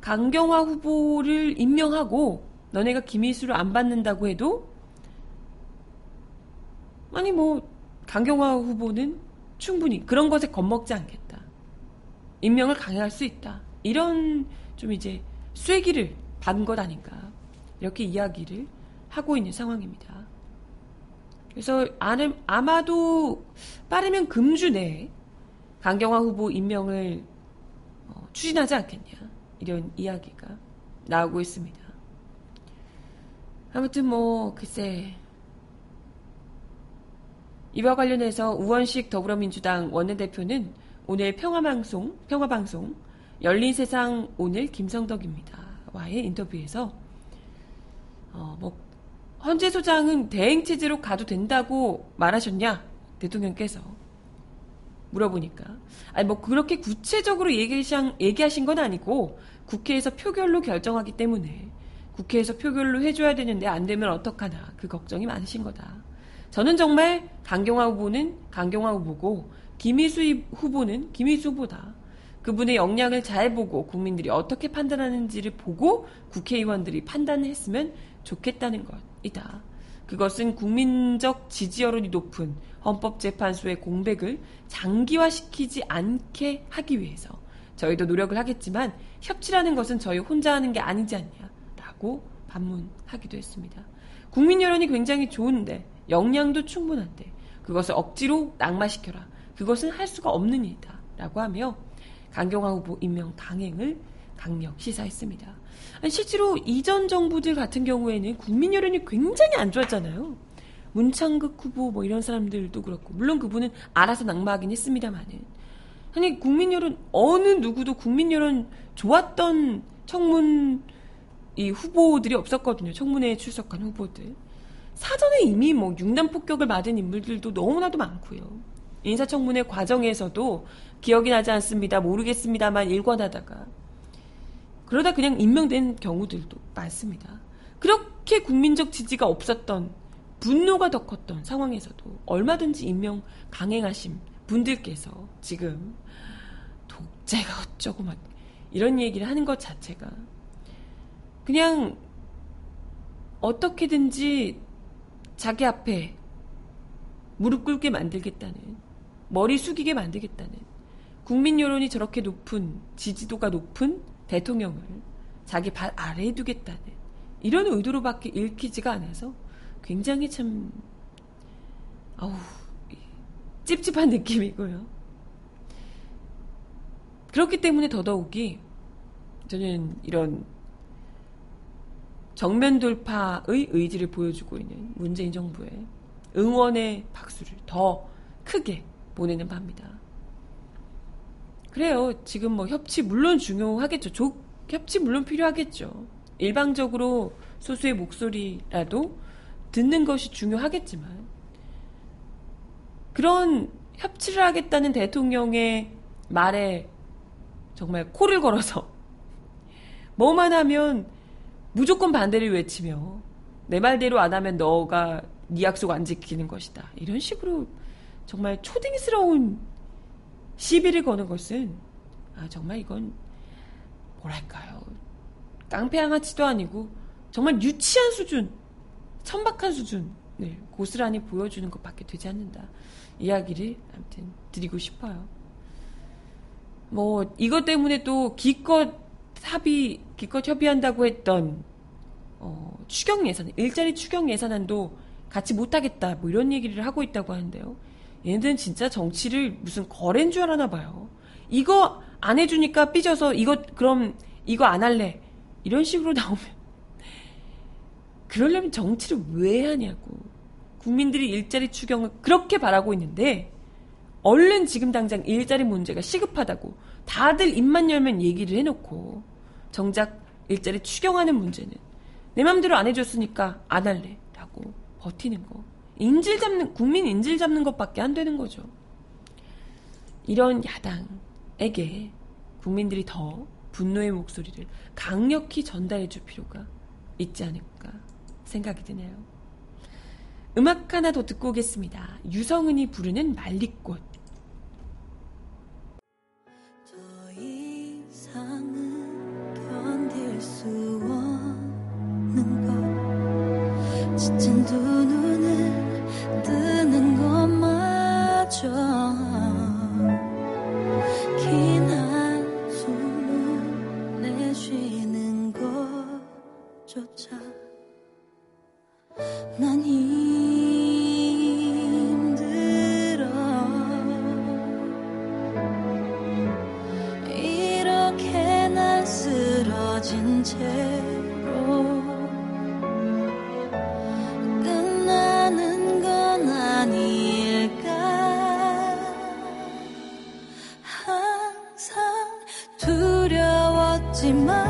강경화 0.00 0.60
후보를 0.60 1.60
임명하고 1.60 2.42
너네가 2.70 3.00
김희수를 3.00 3.54
안 3.54 3.74
받는다고 3.74 4.28
해도 4.28 4.66
아니 7.12 7.30
뭐 7.30 7.68
강경화 8.06 8.54
후보는 8.54 9.20
충분히 9.58 10.06
그런 10.06 10.30
것에 10.30 10.46
겁먹지 10.46 10.94
않겠다. 10.94 11.42
임명을 12.40 12.76
강행할 12.76 13.10
수 13.10 13.26
있다. 13.26 13.60
이런 13.82 14.46
좀 14.76 14.90
이제 14.90 15.20
쐐기를 15.52 16.16
받은 16.40 16.64
것 16.64 16.78
아닌가. 16.78 17.30
이렇게 17.78 18.04
이야기를 18.04 18.77
하고 19.08 19.36
있는 19.36 19.52
상황입니다. 19.52 20.26
그래서 21.50 21.86
아마도 22.46 23.44
빠르면 23.88 24.28
금주 24.28 24.70
내에 24.70 25.10
강경화 25.80 26.18
후보 26.18 26.50
임명을 26.50 27.24
어, 28.08 28.28
추진하지 28.32 28.74
않겠냐. 28.74 29.28
이런 29.60 29.90
이야기가 29.96 30.56
나오고 31.06 31.40
있습니다. 31.40 31.78
아무튼 33.72 34.06
뭐 34.06 34.54
글쎄 34.54 35.14
이와 37.74 37.94
관련해서 37.94 38.54
우원식 38.54 39.10
더불어민주당 39.10 39.92
원내대표는 39.92 40.72
오늘 41.06 41.36
평화방송, 41.36 42.18
평화방송, 42.28 42.94
열린 43.42 43.72
세상 43.72 44.28
오늘 44.36 44.66
김성덕입니다. 44.66 45.58
와의 45.92 46.26
인터뷰에서, 46.26 46.92
어, 48.32 48.56
뭐, 48.60 48.76
헌재 49.44 49.70
소장은 49.70 50.28
대행 50.28 50.64
체제로 50.64 51.00
가도 51.00 51.24
된다고 51.24 52.10
말하셨냐? 52.16 52.84
대통령께서. 53.18 53.80
물어보니까. 55.10 55.64
아니, 56.12 56.26
뭐, 56.26 56.40
그렇게 56.40 56.76
구체적으로 56.76 57.54
얘기하신, 57.54 58.14
얘기하신 58.20 58.66
건 58.66 58.78
아니고, 58.78 59.38
국회에서 59.66 60.10
표결로 60.10 60.60
결정하기 60.60 61.12
때문에, 61.12 61.70
국회에서 62.12 62.56
표결로 62.56 63.00
해줘야 63.00 63.34
되는데 63.34 63.66
안 63.66 63.86
되면 63.86 64.10
어떡하나. 64.10 64.72
그 64.76 64.88
걱정이 64.88 65.24
많으신 65.24 65.62
거다. 65.62 65.94
저는 66.50 66.76
정말 66.76 67.28
강경화 67.44 67.86
후보는 67.86 68.36
강경화 68.50 68.92
후보고, 68.92 69.50
김희수 69.78 70.20
후보는 70.52 71.12
김희수 71.12 71.50
후보다. 71.50 71.94
그분의 72.42 72.76
역량을 72.76 73.22
잘 73.22 73.54
보고 73.54 73.86
국민들이 73.86 74.30
어떻게 74.30 74.68
판단하는지를 74.68 75.52
보고 75.52 76.06
국회의원들이 76.30 77.04
판단했으면 77.04 77.92
좋겠다는 78.24 78.84
것 78.84 79.07
이다. 79.22 79.62
그것은 80.06 80.54
국민적 80.54 81.50
지지 81.50 81.82
여론이 81.82 82.08
높은 82.08 82.54
헌법재판소의 82.84 83.80
공백을 83.80 84.40
장기화시키지 84.68 85.82
않게 85.88 86.66
하기 86.70 87.00
위해서 87.00 87.38
저희도 87.76 88.06
노력을 88.06 88.36
하겠지만 88.36 88.94
협치라는 89.20 89.74
것은 89.74 89.98
저희 89.98 90.18
혼자 90.18 90.54
하는 90.54 90.72
게 90.72 90.80
아니지 90.80 91.16
않냐. 91.16 91.50
라고 91.76 92.22
반문하기도 92.48 93.36
했습니다. 93.36 93.84
국민 94.30 94.62
여론이 94.62 94.86
굉장히 94.88 95.28
좋은데 95.28 95.86
역량도 96.08 96.64
충분한데 96.64 97.30
그것을 97.62 97.94
억지로 97.94 98.54
낙마시켜라. 98.58 99.26
그것은 99.56 99.90
할 99.90 100.06
수가 100.06 100.30
없는 100.30 100.64
일이다. 100.64 100.98
라고 101.18 101.40
하며 101.40 101.76
강경화 102.32 102.70
후보 102.70 102.96
임명 103.00 103.32
강행을 103.36 103.98
강력 104.36 104.80
시사했습니다. 104.80 105.57
실제로 106.08 106.56
이전 106.58 107.08
정부들 107.08 107.54
같은 107.54 107.84
경우에는 107.84 108.36
국민 108.38 108.72
여론이 108.74 109.04
굉장히 109.04 109.56
안 109.56 109.72
좋았잖아요. 109.72 110.36
문창극 110.92 111.56
후보 111.58 111.90
뭐 111.90 112.04
이런 112.04 112.22
사람들도 112.22 112.82
그렇고 112.82 113.12
물론 113.14 113.38
그분은 113.38 113.70
알아서 113.94 114.24
낙마하긴 114.24 114.70
했습니다만은 114.70 115.44
아니 116.16 116.40
국민 116.40 116.72
여론 116.72 116.96
어느 117.12 117.48
누구도 117.48 117.94
국민 117.94 118.32
여론 118.32 118.68
좋았던 118.94 119.82
청문 120.06 120.82
이 121.56 121.70
후보들이 121.70 122.34
없었거든요. 122.34 122.92
청문회에 122.92 123.36
출석한 123.36 123.82
후보들. 123.82 124.34
사전에 124.94 125.40
이미 125.42 125.74
뭐 125.74 125.94
융단 125.98 126.30
폭격을 126.30 126.66
맞은 126.66 126.98
인물들도 126.98 127.50
너무나도 127.50 127.98
많고요. 127.98 128.40
인사청문회 129.04 129.64
과정에서도 129.64 130.66
기억이 131.00 131.30
나지 131.30 131.50
않습니다. 131.50 132.00
모르겠습니다만 132.00 132.90
일관하다가 132.90 133.66
그러다 134.88 135.12
그냥 135.12 135.38
임명된 135.38 135.96
경우들도 135.96 136.56
많습니다. 136.74 137.40
그렇게 137.78 138.40
국민적 138.40 138.90
지지가 138.90 139.26
없었던 139.26 139.90
분노가 140.40 140.90
더 140.90 141.04
컸던 141.04 141.44
상황에서도 141.44 142.20
얼마든지 142.24 142.86
임명 142.86 143.22
강행하신 143.50 144.18
분들께서 144.46 145.28
지금 145.42 145.94
독재가 146.88 147.52
어쩌고 147.74 148.02
막 148.02 148.16
이런 148.70 148.98
얘기를 148.98 149.28
하는 149.28 149.44
것 149.44 149.58
자체가 149.58 150.10
그냥 151.44 151.98
어떻게든지 153.40 154.58
자기 155.36 155.66
앞에 155.66 156.16
무릎 157.36 157.64
꿇게 157.64 157.90
만들겠다는 157.90 158.78
머리 159.28 159.58
숙이게 159.58 159.92
만들겠다는 159.92 160.52
국민 161.24 161.60
여론이 161.60 161.90
저렇게 161.90 162.22
높은 162.22 162.80
지지도가 162.96 163.50
높은 163.50 164.02
대통령을 164.28 164.82
자기 165.44 165.70
발 165.70 165.92
아래에 165.96 166.32
두겠다는 166.32 166.80
이런 167.40 167.66
의도로밖에 167.66 168.30
읽히지가 168.30 168.92
않아서 168.92 169.32
굉장히 169.82 170.28
참 170.30 170.70
아우 172.16 172.32
찝찝한 173.64 174.10
느낌이고요. 174.10 174.86
그렇기 177.32 177.60
때문에 177.60 177.88
더더욱이 177.88 178.58
저는 179.48 179.96
이런 180.02 180.44
정면 182.34 182.78
돌파의 182.78 183.68
의지를 183.70 184.08
보여주고 184.10 184.58
있는 184.58 184.92
문재인 184.94 185.32
정부의 185.32 185.70
응원의 186.36 187.06
박수를 187.12 187.52
더 187.66 188.08
크게 188.44 188.84
보내는 189.14 189.48
바입니다. 189.48 189.98
그래요. 191.78 192.12
지금 192.24 192.54
뭐 192.54 192.66
협치 192.66 193.02
물론 193.02 193.38
중요하겠죠. 193.38 194.10
조, 194.10 194.34
협치 194.68 194.98
물론 194.98 195.24
필요하겠죠. 195.24 196.06
일방적으로 196.38 197.34
소수의 197.60 197.94
목소리라도 197.94 199.16
듣는 199.70 200.04
것이 200.04 200.32
중요하겠지만 200.32 201.24
그런 203.12 203.70
협치를 203.94 204.42
하겠다는 204.42 204.92
대통령의 204.92 205.92
말에 206.28 206.88
정말 207.76 208.10
코를 208.10 208.40
걸어서 208.40 208.88
뭐만 210.16 210.52
하면 210.52 211.06
무조건 211.70 212.10
반대를 212.10 212.52
외치며 212.54 213.22
내 213.68 213.78
말대로 213.78 214.18
안 214.18 214.34
하면 214.34 214.56
너가 214.56 215.22
네 215.46 215.62
약속 215.62 215.92
안 215.92 216.04
지키는 216.04 216.48
것이다. 216.48 216.90
이런 216.96 217.20
식으로 217.20 217.68
정말 218.26 218.60
초딩스러운 218.62 219.67
시비를 220.58 221.02
거는 221.02 221.26
것은 221.26 221.74
아 222.36 222.46
정말 222.48 222.78
이건 222.78 223.14
뭐랄까요 224.20 224.84
깡패양아치도 225.70 226.44
아니고 226.44 226.88
정말 227.30 227.62
유치한 227.62 228.12
수준 228.12 228.50
천박한 229.22 229.72
수준 229.72 230.10
네, 230.36 230.58
고스란히 230.70 231.20
보여주는 231.20 231.68
것밖에 231.68 232.06
되지 232.06 232.28
않는다. 232.28 232.68
이야기를 233.18 233.76
아무튼 233.94 234.32
드리고 234.52 234.78
싶어요. 234.78 235.28
뭐 236.90 237.34
이것 237.38 237.64
때문에 237.64 238.04
또 238.04 238.34
기껏 238.36 238.94
합의 239.42 240.00
기껏 240.16 240.46
협의한다고 240.46 241.06
했던 241.06 241.64
어, 242.38 242.78
추경 242.86 243.26
예산 243.26 243.50
일자리 243.56 243.94
추경 243.94 244.30
예산안도 244.30 244.96
같이 245.28 245.54
못하겠다 245.54 246.14
뭐 246.16 246.30
이런 246.30 246.52
얘기를 246.52 246.86
하고 246.86 247.02
있다고 247.02 247.32
하는데요. 247.32 247.76
얘네들은 248.26 248.56
진짜 248.56 248.88
정치를 248.88 249.58
무슨 249.60 249.88
거래인 249.88 250.30
줄 250.30 250.42
알아나 250.42 250.68
봐요. 250.68 251.08
이거 251.48 252.02
안 252.20 252.38
해주니까 252.38 252.92
삐져서 252.92 253.34
이거 253.34 253.62
그럼 253.74 254.16
이거 254.44 254.64
안 254.64 254.82
할래 254.82 255.20
이런 255.64 255.84
식으로 255.84 256.12
나오면 256.14 256.38
그러려면 258.26 258.70
정치를 258.70 259.22
왜 259.32 259.66
하냐고. 259.66 260.18
국민들이 260.78 261.28
일자리 261.28 261.70
추경을 261.70 262.10
그렇게 262.22 262.58
바라고 262.58 262.92
있는데 262.94 263.52
얼른 264.22 264.66
지금 264.66 264.92
당장 264.92 265.22
일자리 265.26 265.64
문제가 265.64 266.00
시급하다고 266.00 266.76
다들 267.04 267.56
입만 267.56 267.90
열면 267.90 268.22
얘기를 268.22 268.56
해놓고 268.58 269.22
정작 269.70 270.20
일자리 270.48 270.80
추경하는 270.80 271.34
문제는 271.34 271.72
내 272.34 272.44
맘대로 272.44 272.76
안 272.76 272.86
해줬으니까 272.86 273.62
안 273.68 273.86
할래 273.86 274.16
라고 274.36 274.72
버티는 275.00 275.46
거 275.46 275.64
인질 275.98 276.38
잡는 276.38 276.74
국민 276.74 277.06
인질 277.06 277.38
잡는 277.38 277.64
것밖에 277.64 278.00
안 278.00 278.14
되는 278.14 278.36
거죠 278.36 278.62
이런 280.26 280.62
야당에게 280.64 282.10
국민들이 282.62 283.04
더 283.04 283.46
분노의 283.72 284.12
목소리를 284.12 284.66
강력히 284.94 285.64
전달해 285.64 286.08
줄 286.08 286.22
필요가 286.24 286.66
있지 287.18 287.44
않을까 287.44 287.92
생각이 288.44 288.82
드네요. 288.84 289.10
음악 290.56 290.92
하나 290.92 291.12
더 291.12 291.24
듣고 291.24 291.50
오겠습니다. 291.50 292.18
유성은이 292.30 292.90
부르는 292.90 293.34
말리꽃. 293.34 294.00
더 296.90 297.32
이상은 297.40 298.84
견딜 299.54 300.40
수 300.40 300.66
없는 302.28 302.66
것 302.66 304.16
지친 304.16 304.64
두 304.64 304.97
두려웠지만 344.28 344.68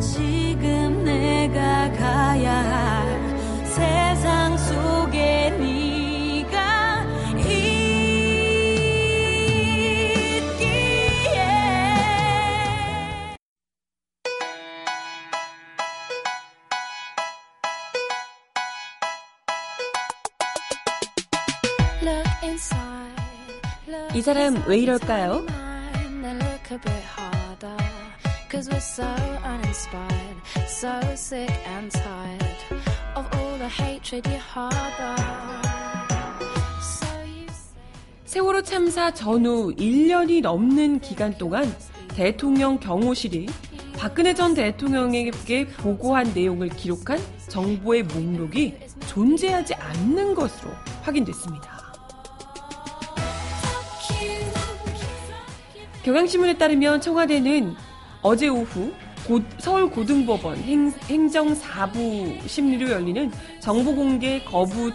지금 0.00 1.04
내가 1.04 1.90
가야 1.92 2.52
할 2.52 3.64
세상 3.64 4.56
속에 4.56 5.50
네가 5.58 7.04
있기에 7.38 7.88
이 24.14 24.22
사람 24.22 24.62
왜 24.66 24.78
이럴까요? 24.78 25.57
So 30.80 31.00
sick 31.16 31.50
and 31.66 31.90
tired 31.90 32.40
of 33.16 33.26
all 33.34 33.58
the 33.58 33.68
hatred 33.68 34.24
you 34.30 34.38
harbor. 34.38 35.16
세월호 38.26 38.62
참사 38.62 39.12
전후 39.12 39.74
1년이 39.74 40.40
넘는 40.40 41.00
기간 41.00 41.36
동안 41.36 41.64
대통령 42.14 42.78
경호실이 42.78 43.48
박근혜 43.98 44.32
전 44.34 44.54
대통령에게 44.54 45.66
보고한 45.66 46.32
내용을 46.32 46.68
기록한 46.68 47.18
정보의 47.48 48.04
목록이 48.04 48.76
존재하지 49.08 49.74
않는 49.74 50.36
것으로 50.36 50.70
확인됐습니다. 51.02 51.92
경향신문에 56.04 56.56
따르면 56.56 57.00
청와대는 57.00 57.74
어제 58.22 58.46
오후 58.46 58.92
고, 59.28 59.42
서울 59.58 59.90
고등법원 59.90 60.56
행, 60.62 60.90
정 61.30 61.54
4부 61.54 62.48
심리로 62.48 62.88
열리는 62.88 63.30
정보공개 63.60 64.42
거부 64.44 64.90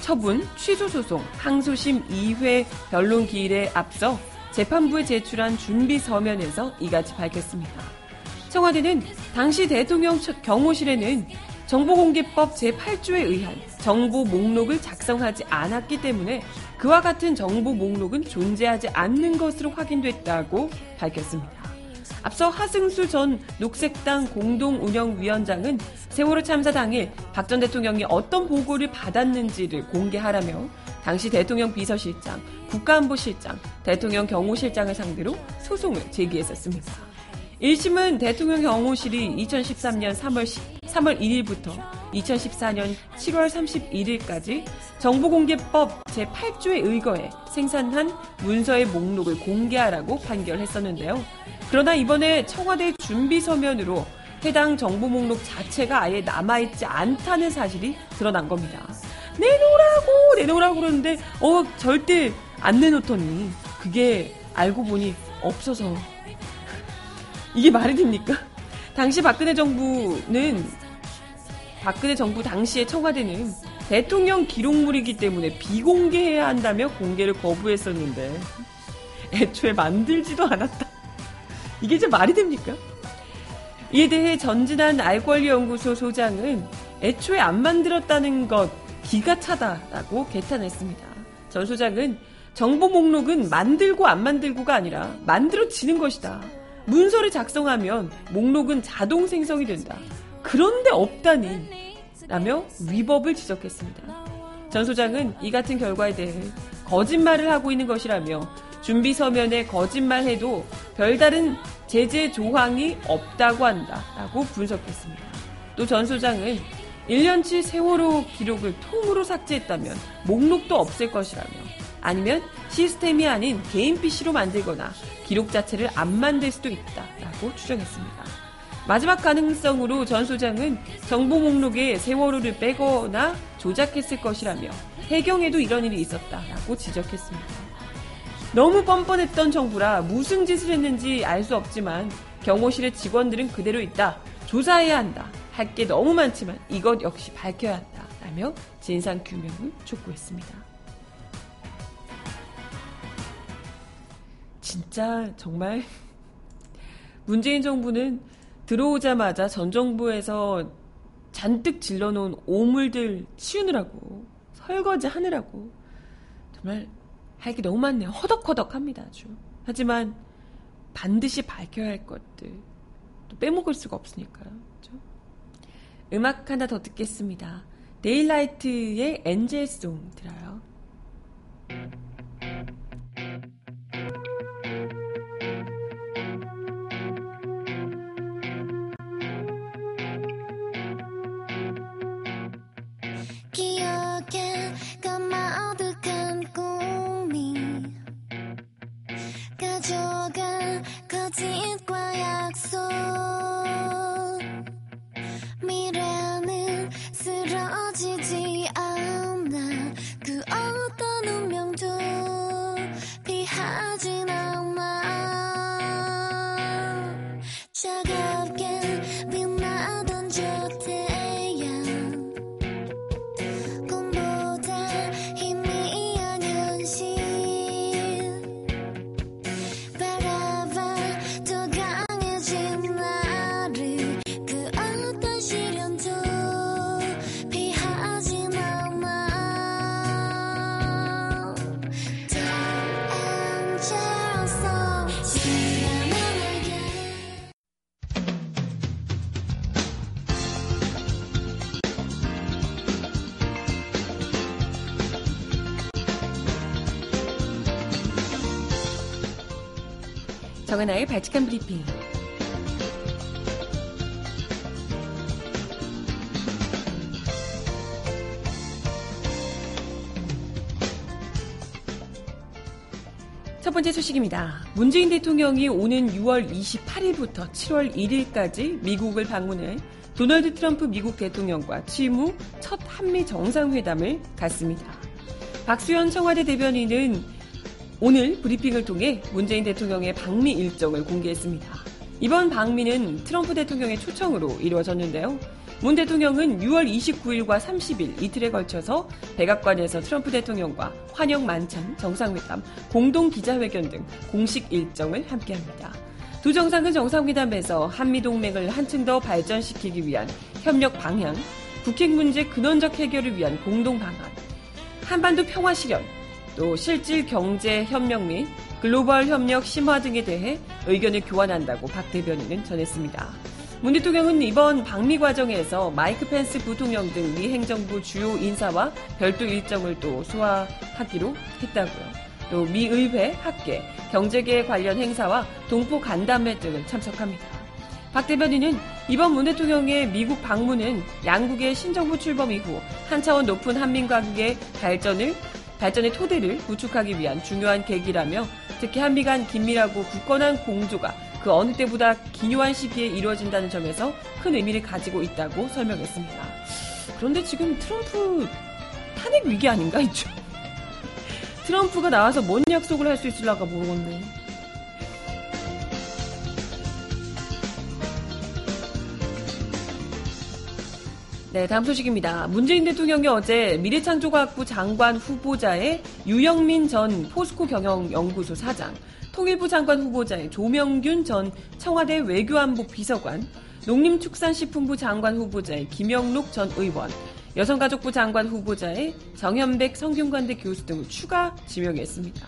처분 0.00 0.42
취소 0.56 0.88
소송 0.88 1.22
항소심 1.36 2.02
2회 2.08 2.64
변론 2.90 3.26
기일에 3.26 3.70
앞서 3.74 4.18
재판부에 4.52 5.04
제출한 5.04 5.58
준비 5.58 5.98
서면에서 5.98 6.72
이같이 6.80 7.14
밝혔습니다. 7.14 7.82
청와대는 8.48 9.02
당시 9.34 9.68
대통령 9.68 10.18
경호실에는 10.42 11.26
정보공개법 11.66 12.54
제8조에 12.54 13.26
의한 13.26 13.54
정보 13.78 14.24
목록을 14.24 14.80
작성하지 14.80 15.44
않았기 15.50 16.00
때문에 16.00 16.42
그와 16.78 17.02
같은 17.02 17.34
정보 17.34 17.74
목록은 17.74 18.24
존재하지 18.24 18.88
않는 18.88 19.36
것으로 19.36 19.70
확인됐다고 19.70 20.70
밝혔습니다. 20.98 21.69
앞서 22.22 22.48
하승수 22.48 23.08
전 23.08 23.40
녹색당 23.58 24.26
공동운영위원장은 24.28 25.78
세월호 26.10 26.42
참사 26.42 26.70
당일 26.70 27.10
박 27.32 27.48
전 27.48 27.60
대통령이 27.60 28.04
어떤 28.08 28.46
보고를 28.46 28.90
받았는지를 28.92 29.86
공개하라며 29.88 30.68
당시 31.02 31.28
대통령 31.30 31.72
비서실장, 31.72 32.40
국가안보실장, 32.68 33.58
대통령 33.82 34.26
경호실장을 34.26 34.94
상대로 34.94 35.34
소송을 35.62 36.12
제기했었습니다. 36.12 36.92
1심은 37.60 38.18
대통령 38.18 38.62
경호실이 38.62 39.36
2013년 39.44 40.14
3월, 40.14 40.46
3월 40.86 41.20
1일부터 41.20 41.72
2014년 42.12 42.94
7월 43.16 43.48
31일까지 44.20 44.64
정보공개법 44.98 46.04
제8조에 46.04 46.84
의거해 46.86 47.30
생산한 47.52 48.12
문서의 48.42 48.86
목록을 48.86 49.38
공개하라고 49.40 50.18
판결했었는데요. 50.20 51.22
그러나 51.70 51.94
이번에 51.94 52.44
청와대 52.46 52.92
준비 52.98 53.40
서면으로 53.40 54.04
해당 54.44 54.76
정보 54.76 55.08
목록 55.08 55.40
자체가 55.44 56.02
아예 56.02 56.20
남아있지 56.20 56.84
않다는 56.84 57.50
사실이 57.50 57.96
드러난 58.18 58.48
겁니다. 58.48 58.86
내놓으라고 59.38 60.34
내놓으라고 60.36 60.74
그러는데 60.80 61.18
어 61.40 61.64
절대 61.76 62.32
안 62.60 62.80
내놓더니 62.80 63.50
그게 63.80 64.34
알고 64.54 64.84
보니 64.84 65.14
없어서 65.42 65.94
이게 67.54 67.70
말이 67.70 67.94
됩니까? 67.94 68.34
당시 68.94 69.22
박근혜 69.22 69.54
정부는 69.54 70.66
박근혜 71.82 72.14
정부 72.14 72.42
당시의 72.42 72.86
청와대는 72.86 73.52
대통령 73.88 74.46
기록물이기 74.46 75.16
때문에 75.16 75.58
비공개해야 75.58 76.48
한다며 76.48 76.88
공개를 76.98 77.34
거부했었는데 77.34 78.40
애초에 79.32 79.72
만들지도 79.72 80.44
않았다. 80.44 80.89
이게 81.80 81.96
이제 81.96 82.06
말이 82.06 82.34
됩니까? 82.34 82.74
이에 83.92 84.08
대해 84.08 84.36
전진한 84.36 85.00
알권리연구소 85.00 85.94
소장은 85.94 86.64
애초에 87.02 87.40
안 87.40 87.62
만들었다는 87.62 88.46
것 88.46 88.70
기가 89.02 89.38
차다라고 89.40 90.26
개탄했습니다. 90.28 91.06
전 91.48 91.66
소장은 91.66 92.18
정보 92.54 92.88
목록은 92.88 93.48
만들고 93.48 94.06
안 94.06 94.22
만들고가 94.22 94.74
아니라 94.74 95.14
만들어지는 95.24 95.98
것이다. 95.98 96.40
문서를 96.86 97.30
작성하면 97.30 98.10
목록은 98.30 98.82
자동 98.82 99.26
생성이 99.26 99.64
된다. 99.64 99.96
그런데 100.42 100.90
없다니 100.90 101.96
라며 102.28 102.64
위법을 102.88 103.34
지적했습니다. 103.34 104.02
전 104.70 104.84
소장은 104.84 105.34
이 105.42 105.50
같은 105.50 105.78
결과에 105.78 106.14
대해 106.14 106.32
거짓말을 106.84 107.50
하고 107.50 107.72
있는 107.72 107.86
것이라며 107.86 108.40
준비 108.82 109.12
서면에 109.12 109.66
거짓말해도 109.66 110.64
별다른 110.96 111.56
제재 111.86 112.30
조항이 112.32 112.96
없다고 113.06 113.66
한다라고 113.66 114.44
분석했습니다. 114.44 115.22
또 115.76 115.86
전 115.86 116.06
소장은 116.06 116.58
1년치 117.08 117.62
세월호 117.62 118.24
기록을 118.36 118.74
통으로 118.80 119.24
삭제했다면 119.24 119.96
목록도 120.24 120.76
없을 120.76 121.10
것이라며 121.10 121.50
아니면 122.02 122.42
시스템이 122.68 123.26
아닌 123.26 123.60
개인 123.72 124.00
PC로 124.00 124.32
만들거나 124.32 124.90
기록 125.26 125.50
자체를 125.50 125.90
안 125.94 126.18
만들 126.18 126.50
수도 126.52 126.68
있다라고 126.68 127.54
추정했습니다. 127.56 128.24
마지막 128.86 129.16
가능성으로 129.16 130.04
전 130.04 130.24
소장은 130.24 130.78
정보 131.08 131.38
목록에 131.38 131.96
세월호를 131.96 132.58
빼거나 132.58 133.34
조작했을 133.58 134.20
것이라며 134.20 134.70
해경에도 135.08 135.60
이런 135.60 135.84
일이 135.84 136.00
있었다라고 136.00 136.76
지적했습니다. 136.76 137.46
너무 138.54 138.84
뻔뻔했던 138.84 139.50
정부라 139.52 140.02
무슨 140.02 140.44
짓을 140.44 140.70
했는지 140.72 141.24
알 141.24 141.44
수 141.44 141.56
없지만 141.56 142.10
경호실의 142.42 142.94
직원들은 142.94 143.48
그대로 143.52 143.80
있다. 143.80 144.18
조사해야 144.46 144.98
한다. 144.98 145.30
할 145.52 145.74
게 145.74 145.86
너무 145.86 146.12
많지만 146.14 146.58
이것 146.68 147.00
역시 147.02 147.32
밝혀야 147.34 147.76
한다. 147.76 148.04
라며 148.22 148.52
진상 148.80 149.22
규명을 149.22 149.72
촉구했습니다. 149.84 150.48
진짜 154.60 155.30
정말 155.36 155.82
문재인 157.26 157.62
정부는 157.62 158.20
들어오자마자 158.66 159.48
전 159.48 159.70
정부에서 159.70 160.70
잔뜩 161.32 161.80
질러놓은 161.80 162.34
오물들 162.46 163.26
치우느라고 163.36 164.24
설거지 164.54 165.06
하느라고 165.06 165.70
정말 166.54 166.88
할 167.40 167.54
게 167.54 167.62
너무 167.62 167.78
많네요. 167.78 168.10
허덕허덕합니다, 168.10 169.02
아주. 169.02 169.26
하지만 169.64 170.14
반드시 170.94 171.42
밝혀야 171.42 171.88
할 171.88 172.06
것들 172.06 172.52
또 173.28 173.38
빼먹을 173.38 173.74
수가 173.74 173.96
없으니까요. 173.96 174.50
그렇죠? 174.80 175.00
음악 176.12 176.50
하나 176.50 176.66
더 176.66 176.80
듣겠습니다. 176.82 177.64
데일라이트의 178.02 179.22
엔젤송 179.24 180.10
들어요. 180.16 180.60
정하나의 260.80 261.04
발칙한 261.04 261.44
브리핑. 261.44 261.84
첫 273.60 273.70
번째 273.72 273.92
소식입니다. 273.92 274.64
문재인 274.74 275.10
대통령이 275.10 275.68
오는 275.68 276.06
6월 276.08 276.50
28일부터 276.50 277.52
7월 277.52 277.94
1일까지 277.94 278.82
미국을 278.82 279.24
방문해 279.24 279.76
도널드 280.14 280.54
트럼프 280.54 280.84
미국 280.84 281.16
대통령과 281.18 281.84
취임 281.84 282.14
후 282.14 282.34
첫 282.60 282.80
한미 282.86 283.26
정상회담을 283.26 284.20
갖습니다. 284.36 284.84
박수현 285.66 286.10
청와대 286.10 286.44
대변인은 286.44 287.39
오늘 288.02 288.40
브리핑을 288.40 288.86
통해 288.86 289.20
문재인 289.30 289.62
대통령의 289.62 290.14
방미 290.14 290.52
일정을 290.52 291.04
공개했습니다. 291.04 291.66
이번 292.20 292.48
방미는 292.48 293.24
트럼프 293.24 293.52
대통령의 293.52 294.00
초청으로 294.00 294.56
이루어졌는데요. 294.58 295.38
문 295.82 295.94
대통령은 295.94 296.60
6월 296.60 296.90
29일과 296.90 297.60
30일 297.60 298.22
이틀에 298.22 298.50
걸쳐서 298.50 299.06
백악관에서 299.36 300.00
트럼프 300.00 300.30
대통령과 300.30 300.90
환영 301.12 301.44
만찬, 301.44 301.98
정상회담, 301.98 302.62
공동 302.90 303.28
기자회견 303.28 303.90
등 303.90 304.06
공식 304.30 304.72
일정을 304.72 305.30
함께합니다. 305.30 305.92
두 306.42 306.54
정상은 306.54 306.94
정상회담에서 306.94 307.86
한미동맹을 307.86 308.70
한층 308.70 309.04
더 309.04 309.20
발전시키기 309.20 310.06
위한 310.06 310.26
협력 310.62 310.94
방향, 310.94 311.36
북핵 311.84 312.08
문제 312.12 312.46
근원적 312.46 312.98
해결을 312.98 313.36
위한 313.36 313.62
공동 313.62 313.98
방안, 313.98 314.16
한반도 315.04 315.44
평화 315.44 315.74
실현, 315.74 316.02
또 316.60 316.76
실질 316.76 317.24
경제 317.24 317.84
협력 317.84 318.22
및 318.22 318.46
글로벌 318.82 319.26
협력 319.28 319.64
심화 319.64 319.98
등에 319.98 320.22
대해 320.22 320.58
의견을 320.86 321.22
교환한다고 321.22 321.86
박 321.86 322.10
대변인은 322.10 322.64
전했습니다. 322.64 323.28
문 323.80 323.94
대통령은 323.94 324.42
이번 324.42 324.84
방미 324.84 325.18
과정에서 325.18 325.90
마이크 325.90 326.28
펜스 326.28 326.58
부통령 326.58 327.10
등 327.14 327.34
미 327.34 327.48
행정부 327.50 328.02
주요 328.02 328.36
인사와 328.36 328.92
별도 329.18 329.46
일정을 329.46 329.98
또 330.00 330.22
소화하기로 330.22 331.34
했다고요. 331.62 332.04
또 332.50 332.66
미 332.66 332.88
의회, 332.88 333.30
학계, 333.40 333.82
경제계 334.12 334.66
관련 334.66 334.98
행사와 334.98 335.46
동포 335.70 335.98
간담회 335.98 336.58
등을 336.58 336.86
참석합니다. 336.86 337.42
박 338.12 338.26
대변인은 338.26 338.76
이번 339.08 339.32
문 339.32 339.46
대통령의 339.46 340.08
미국 340.08 340.42
방문은 340.42 341.02
양국의 341.24 341.74
신정부 341.74 342.18
출범 342.18 342.52
이후 342.52 342.78
한 343.08 343.22
차원 343.22 343.46
높은 343.46 343.76
한민 343.76 344.06
관계 344.06 344.58
발전을 344.82 345.34
발전의 345.80 346.12
토대를 346.12 346.58
구축하기 346.58 347.18
위한 347.18 347.42
중요한 347.42 347.84
계기라며 347.84 348.46
특히 348.80 349.00
한미 349.00 349.24
간 349.24 349.46
긴밀하고 349.46 350.04
굳건한 350.04 350.64
공조가 350.64 351.14
그 351.42 351.50
어느 351.50 351.72
때보다 351.72 352.14
기묘한 352.32 352.74
시기에 352.74 353.06
이루어진다는 353.06 353.70
점에서 353.70 354.12
큰 354.42 354.54
의미를 354.54 354.82
가지고 354.82 355.22
있다고 355.22 355.68
설명했습니다. 355.68 356.34
그런데 357.16 357.42
지금 357.42 357.78
트럼프 357.78 358.46
탄핵 359.16 359.46
위기 359.46 359.66
아닌가 359.66 360.00
있죠? 360.00 360.28
트럼프가 361.64 362.10
나와서 362.10 362.42
뭔 362.42 362.62
약속을 362.68 363.06
할 363.06 363.16
수 363.16 363.28
있을라가 363.28 363.64
모르겠네. 363.64 364.39
네, 371.52 371.66
다음 371.66 371.82
소식입니다. 371.82 372.46
문재인 372.46 372.84
대통령이 372.84 373.26
어제 373.26 373.76
미래창조과학부 373.82 374.64
장관 374.64 375.16
후보자의 375.16 376.00
유영민 376.24 376.86
전 376.86 377.28
포스코 377.28 377.66
경영연구소 377.66 378.54
사장, 378.54 378.94
통일부 379.32 379.66
장관 379.66 380.00
후보자의 380.00 380.48
조명균 380.48 381.24
전 381.24 381.50
청와대 381.76 382.18
외교안보 382.18 382.86
비서관, 382.86 383.44
농림축산식품부 383.84 384.96
장관 384.96 385.38
후보자의 385.38 385.88
김영록 385.88 386.52
전 386.52 386.70
의원, 386.76 387.10
여성가족부 387.56 388.12
장관 388.12 388.46
후보자의 388.46 389.12
정현백 389.34 389.96
성균관대 389.96 390.54
교수 390.54 390.86
등을 390.86 391.08
추가 391.08 391.56
지명했습니다. 391.66 392.46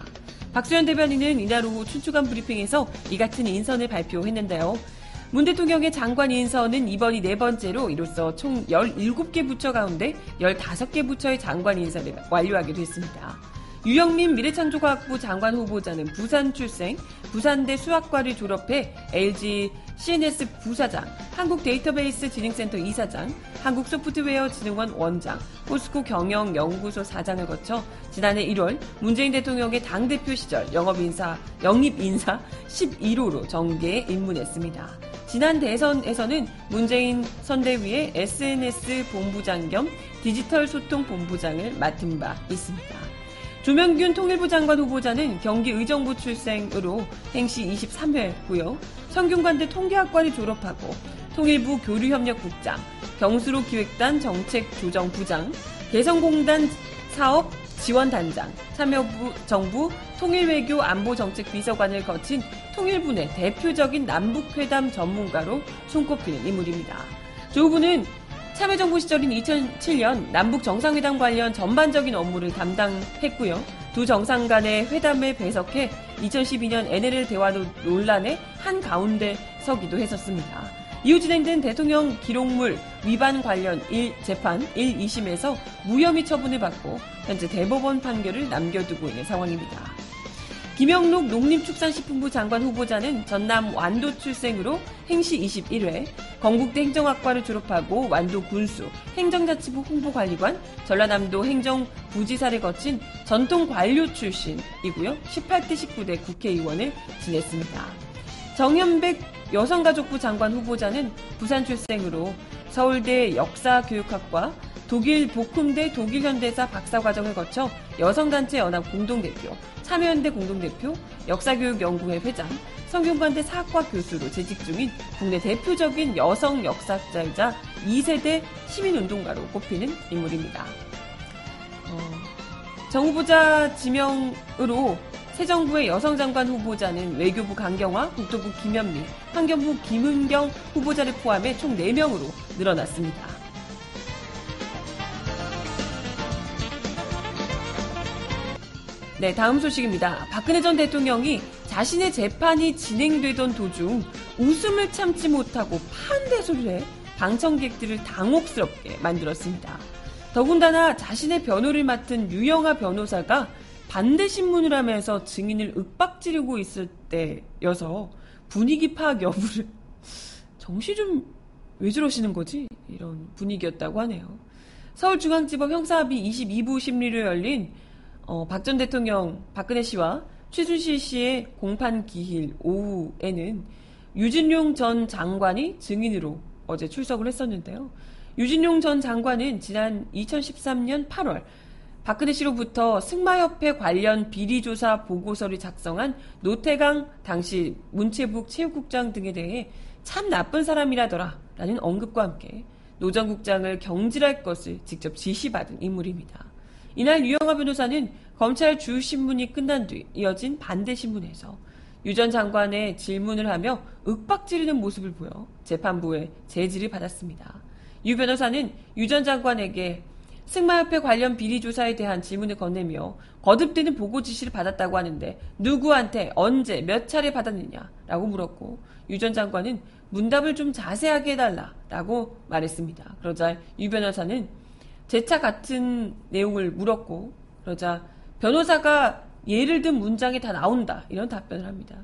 박수현 0.52 0.84
대변인은 0.84 1.40
이날 1.40 1.66
오후 1.66 1.84
춘추관 1.84 2.26
브리핑에서 2.26 2.86
이 3.10 3.18
같은 3.18 3.48
인선을 3.48 3.88
발표했는데요. 3.88 5.01
문 5.32 5.46
대통령의 5.46 5.90
장관 5.90 6.30
인선은 6.30 6.88
이번이 6.88 7.22
네 7.22 7.34
번째로 7.34 7.88
이로써 7.88 8.36
총 8.36 8.66
17개 8.66 9.48
부처 9.48 9.72
가운데 9.72 10.14
15개 10.38 11.08
부처의 11.08 11.38
장관 11.38 11.78
인선을 11.78 12.14
완료하게 12.30 12.74
됐습니다. 12.74 13.38
유영민 13.84 14.36
미래창조과학부 14.36 15.18
장관 15.18 15.56
후보자는 15.56 16.04
부산 16.12 16.54
출생, 16.54 16.96
부산대 17.32 17.76
수학과를 17.76 18.36
졸업해 18.36 18.94
LG 19.12 19.72
CNS 19.96 20.60
부사장, 20.60 21.04
한국데이터베이스 21.32 22.30
진흥센터 22.30 22.76
이사장, 22.76 23.34
한국소프트웨어진흥원 23.62 24.90
원장, 24.90 25.38
포스코 25.66 26.04
경영연구소 26.04 27.02
사장을 27.02 27.44
거쳐 27.46 27.82
지난해 28.12 28.46
1월 28.48 28.78
문재인 29.00 29.32
대통령의 29.32 29.82
당대표 29.82 30.34
시절 30.34 30.72
영업인사, 30.72 31.36
영입인사 31.64 32.40
11호로 32.68 33.48
정계에 33.48 34.06
입문했습니다. 34.08 34.88
지난 35.26 35.58
대선에서는 35.58 36.46
문재인 36.68 37.24
선대위의 37.42 38.12
SNS 38.14 39.06
본부장 39.10 39.70
겸 39.70 39.88
디지털 40.22 40.68
소통 40.68 41.04
본부장을 41.04 41.78
맡은 41.78 42.18
바 42.18 42.36
있습니다. 42.50 43.11
조명균 43.62 44.12
통일부 44.12 44.48
장관 44.48 44.80
후보자는 44.80 45.38
경기 45.40 45.70
의정부 45.70 46.16
출생으로 46.16 47.06
행시 47.32 47.64
23회고요. 47.64 48.76
성균관대 49.10 49.68
통계학과를 49.68 50.34
졸업하고 50.34 50.92
통일부 51.36 51.78
교류협력국장, 51.78 52.76
경수로 53.20 53.62
기획단 53.62 54.18
정책조정부장, 54.18 55.52
개성공단 55.92 56.68
사업 57.10 57.52
지원단장, 57.78 58.52
참여부 58.74 59.32
정부 59.46 59.90
통일외교 60.18 60.82
안보정책비서관을 60.82 62.04
거친 62.04 62.42
통일부 62.74 63.12
내 63.12 63.28
대표적인 63.28 64.06
남북회담 64.06 64.90
전문가로 64.90 65.60
손꼽히는 65.86 66.46
인물입니다. 66.46 66.96
조 67.52 67.62
후보는 67.62 68.04
참여정부 68.54 69.00
시절인 69.00 69.30
2007년 69.30 70.30
남북 70.30 70.62
정상회담 70.62 71.18
관련 71.18 71.52
전반적인 71.52 72.14
업무를 72.14 72.50
담당했고요. 72.52 73.62
두 73.94 74.04
정상 74.06 74.46
간의 74.46 74.86
회담을 74.86 75.34
배석해 75.34 75.90
2012년 76.18 76.86
NLL 76.90 77.26
대화 77.28 77.50
논란의 77.50 78.38
한 78.58 78.80
가운데 78.80 79.36
서기도 79.62 79.98
했었습니다. 79.98 80.70
이후 81.02 81.18
진행된 81.18 81.62
대통령 81.62 82.16
기록물 82.20 82.78
위반 83.04 83.42
관련 83.42 83.82
1 83.90 84.14
재판 84.22 84.60
1, 84.76 84.98
2심에서 84.98 85.56
무혐의 85.86 86.24
처분을 86.24 86.60
받고 86.60 87.00
현재 87.26 87.48
대법원 87.48 88.00
판결을 88.00 88.48
남겨두고 88.48 89.08
있는 89.08 89.24
상황입니다. 89.24 90.01
김영록 90.76 91.26
농림축산식품부 91.26 92.30
장관 92.30 92.62
후보자는 92.62 93.26
전남 93.26 93.74
완도 93.74 94.16
출생으로 94.18 94.80
행시 95.08 95.38
21회, 95.38 96.06
건국대 96.40 96.80
행정학과를 96.80 97.44
졸업하고 97.44 98.08
완도 98.08 98.42
군수, 98.44 98.88
행정자치부 99.16 99.82
홍보관리관, 99.82 100.58
전라남도 100.86 101.44
행정부지사를 101.44 102.58
거친 102.60 103.00
전통 103.26 103.68
관료 103.68 104.10
출신이고요. 104.12 105.16
18대 105.24 105.72
19대 105.72 106.24
국회의원을 106.24 106.92
지냈습니다. 107.22 107.86
정현백 108.56 109.20
여성가족부 109.52 110.18
장관 110.18 110.52
후보자는 110.52 111.12
부산 111.38 111.64
출생으로 111.64 112.32
서울대 112.70 113.36
역사교육학과 113.36 114.52
독일 114.88 115.28
보쿰대 115.28 115.92
독일현대사 115.92 116.68
박사과정을 116.68 117.34
거쳐 117.34 117.70
여성단체 117.98 118.58
연합 118.58 118.90
공동대표, 118.90 119.56
참여연대 119.82 120.30
공동대표, 120.30 120.94
역사교육연구회 121.28 122.18
회장, 122.18 122.48
성균관대 122.88 123.42
사학과 123.42 123.82
교수로 123.82 124.30
재직 124.30 124.64
중인 124.64 124.90
국내 125.18 125.38
대표적인 125.38 126.16
여성 126.16 126.64
역사자이자 126.64 127.54
2세대 127.86 128.42
시민운동가로 128.68 129.46
꼽히는 129.48 129.88
인물입니다. 130.10 130.64
어, 131.90 131.98
정 132.90 133.06
후보자 133.06 133.74
지명으로 133.76 134.98
새 135.32 135.46
정부의 135.46 135.86
여성 135.86 136.16
장관 136.16 136.46
후보자는 136.46 137.16
외교부 137.16 137.54
강경화, 137.54 138.10
국토부 138.10 138.52
김현미, 138.62 139.00
환경부 139.32 139.80
김은경 139.80 140.50
후보자를 140.74 141.14
포함해 141.22 141.56
총 141.56 141.74
4명으로 141.76 142.30
늘어났습니다. 142.58 143.31
네, 149.22 149.32
다음 149.32 149.60
소식입니다. 149.60 150.26
박근혜 150.32 150.60
전 150.60 150.76
대통령이 150.76 151.40
자신의 151.68 152.12
재판이 152.12 152.76
진행되던 152.76 153.54
도중 153.54 154.02
웃음을 154.36 154.90
참지 154.90 155.28
못하고 155.28 155.78
판대소를 155.92 156.66
해 156.66 156.84
방청객들을 157.18 158.02
당혹스럽게 158.02 158.96
만들었습니다. 159.00 159.78
더군다나 160.34 160.96
자신의 160.96 161.44
변호를 161.44 161.84
맡은 161.84 162.32
유영아 162.32 162.78
변호사가 162.78 163.48
반대 163.88 164.26
신문을 164.26 164.72
하면서 164.72 165.22
증인을 165.22 165.74
윽박지르고 165.76 166.58
있을 166.58 166.88
때여서 167.08 168.10
분위기 168.48 168.92
파악 168.92 169.22
여부를 169.22 169.68
정시 170.58 170.96
좀 170.96 171.42
왜 171.78 171.90
저러시는 171.90 172.32
거지? 172.32 172.68
이런 172.88 173.28
분위기였다고 173.34 174.00
하네요. 174.02 174.38
서울중앙지법 174.94 175.72
형사합의 175.72 176.16
22부 176.30 176.78
심리를 176.78 177.26
열린 177.26 177.72
어, 178.26 178.46
박 178.46 178.62
전 178.62 178.76
대통령 178.76 179.42
박근혜 179.54 179.82
씨와 179.82 180.22
최순실 180.50 180.98
씨의 180.98 181.46
공판 181.58 182.06
기일 182.06 182.54
오후에는 182.60 183.64
유진용 184.14 184.74
전 184.74 185.08
장관이 185.08 185.78
증인으로 185.78 186.38
어제 186.66 186.88
출석을 186.88 187.26
했었는데요. 187.26 187.90
유진룡 188.38 188.80
전 188.80 189.00
장관은 189.00 189.60
지난 189.60 190.06
2013년 190.14 191.08
8월 191.08 191.42
박근혜 192.04 192.32
씨로부터 192.32 193.00
승마협회 193.00 193.76
관련 193.76 194.30
비리조사 194.30 195.04
보고서를 195.04 195.58
작성한 195.58 196.16
노태강 196.40 197.08
당시 197.22 197.76
문체부 197.92 198.46
체육국장 198.48 199.12
등에 199.12 199.32
대해 199.32 199.70
참 200.02 200.28
나쁜 200.28 200.64
사람이라더라 200.64 201.38
라는 201.56 201.78
언급과 201.80 202.22
함께 202.24 202.64
노 202.98 203.10
전 203.10 203.26
국장을 203.28 203.78
경질할 203.78 204.42
것을 204.42 204.78
직접 204.84 205.16
지시받은 205.16 205.82
인물입니다. 205.82 206.51
이날 206.96 207.24
유영하 207.24 207.56
변호사는 207.56 208.10
검찰 208.38 208.78
주 208.78 209.00
신문이 209.00 209.52
끝난 209.52 209.86
뒤 209.86 210.06
이어진 210.14 210.58
반대 210.58 210.94
신문에서 210.94 211.56
유 212.04 212.14
전 212.14 212.30
장관의 212.32 212.96
질문을 212.96 213.48
하며 213.48 213.80
윽박 214.06 214.46
지르는 214.48 214.76
모습을 214.76 215.12
보여 215.12 215.46
재판부의 215.64 216.30
제지를 216.48 216.88
받았습니다. 216.88 217.54
유 218.04 218.16
변호사는 218.16 218.72
유 218.96 219.06
전 219.06 219.22
장관에게 219.22 220.02
승마협회 220.46 220.98
관련 220.98 221.36
비리 221.36 221.60
조사에 221.60 221.94
대한 221.94 222.20
질문을 222.20 222.56
건네며 222.56 223.16
거듭되는 223.42 223.94
보고 223.94 224.20
지시를 224.20 224.52
받았다고 224.52 224.96
하는데 224.98 225.38
누구한테 225.58 226.32
언제 226.34 226.82
몇 226.82 227.06
차례 227.08 227.32
받았느냐라고 227.32 228.26
물었고 228.26 228.80
유 229.08 229.18
전 229.18 229.32
장관은 229.32 229.80
문답을 230.10 230.54
좀 230.56 230.72
자세하게 230.72 231.32
해달라라고 231.32 232.36
말했습니다. 232.48 233.16
그러자 233.20 233.56
유 233.78 233.88
변호사는 233.88 234.48
재차 235.12 235.42
같은 235.42 236.14
내용을 236.30 236.70
물었고 236.70 237.34
그러자 237.64 238.02
변호사가 238.40 239.24
예를 239.46 239.82
든 239.82 239.98
문장이 239.98 240.40
다 240.40 240.52
나온다 240.52 241.04
이런 241.10 241.28
답변을 241.28 241.66
합니다. 241.66 241.98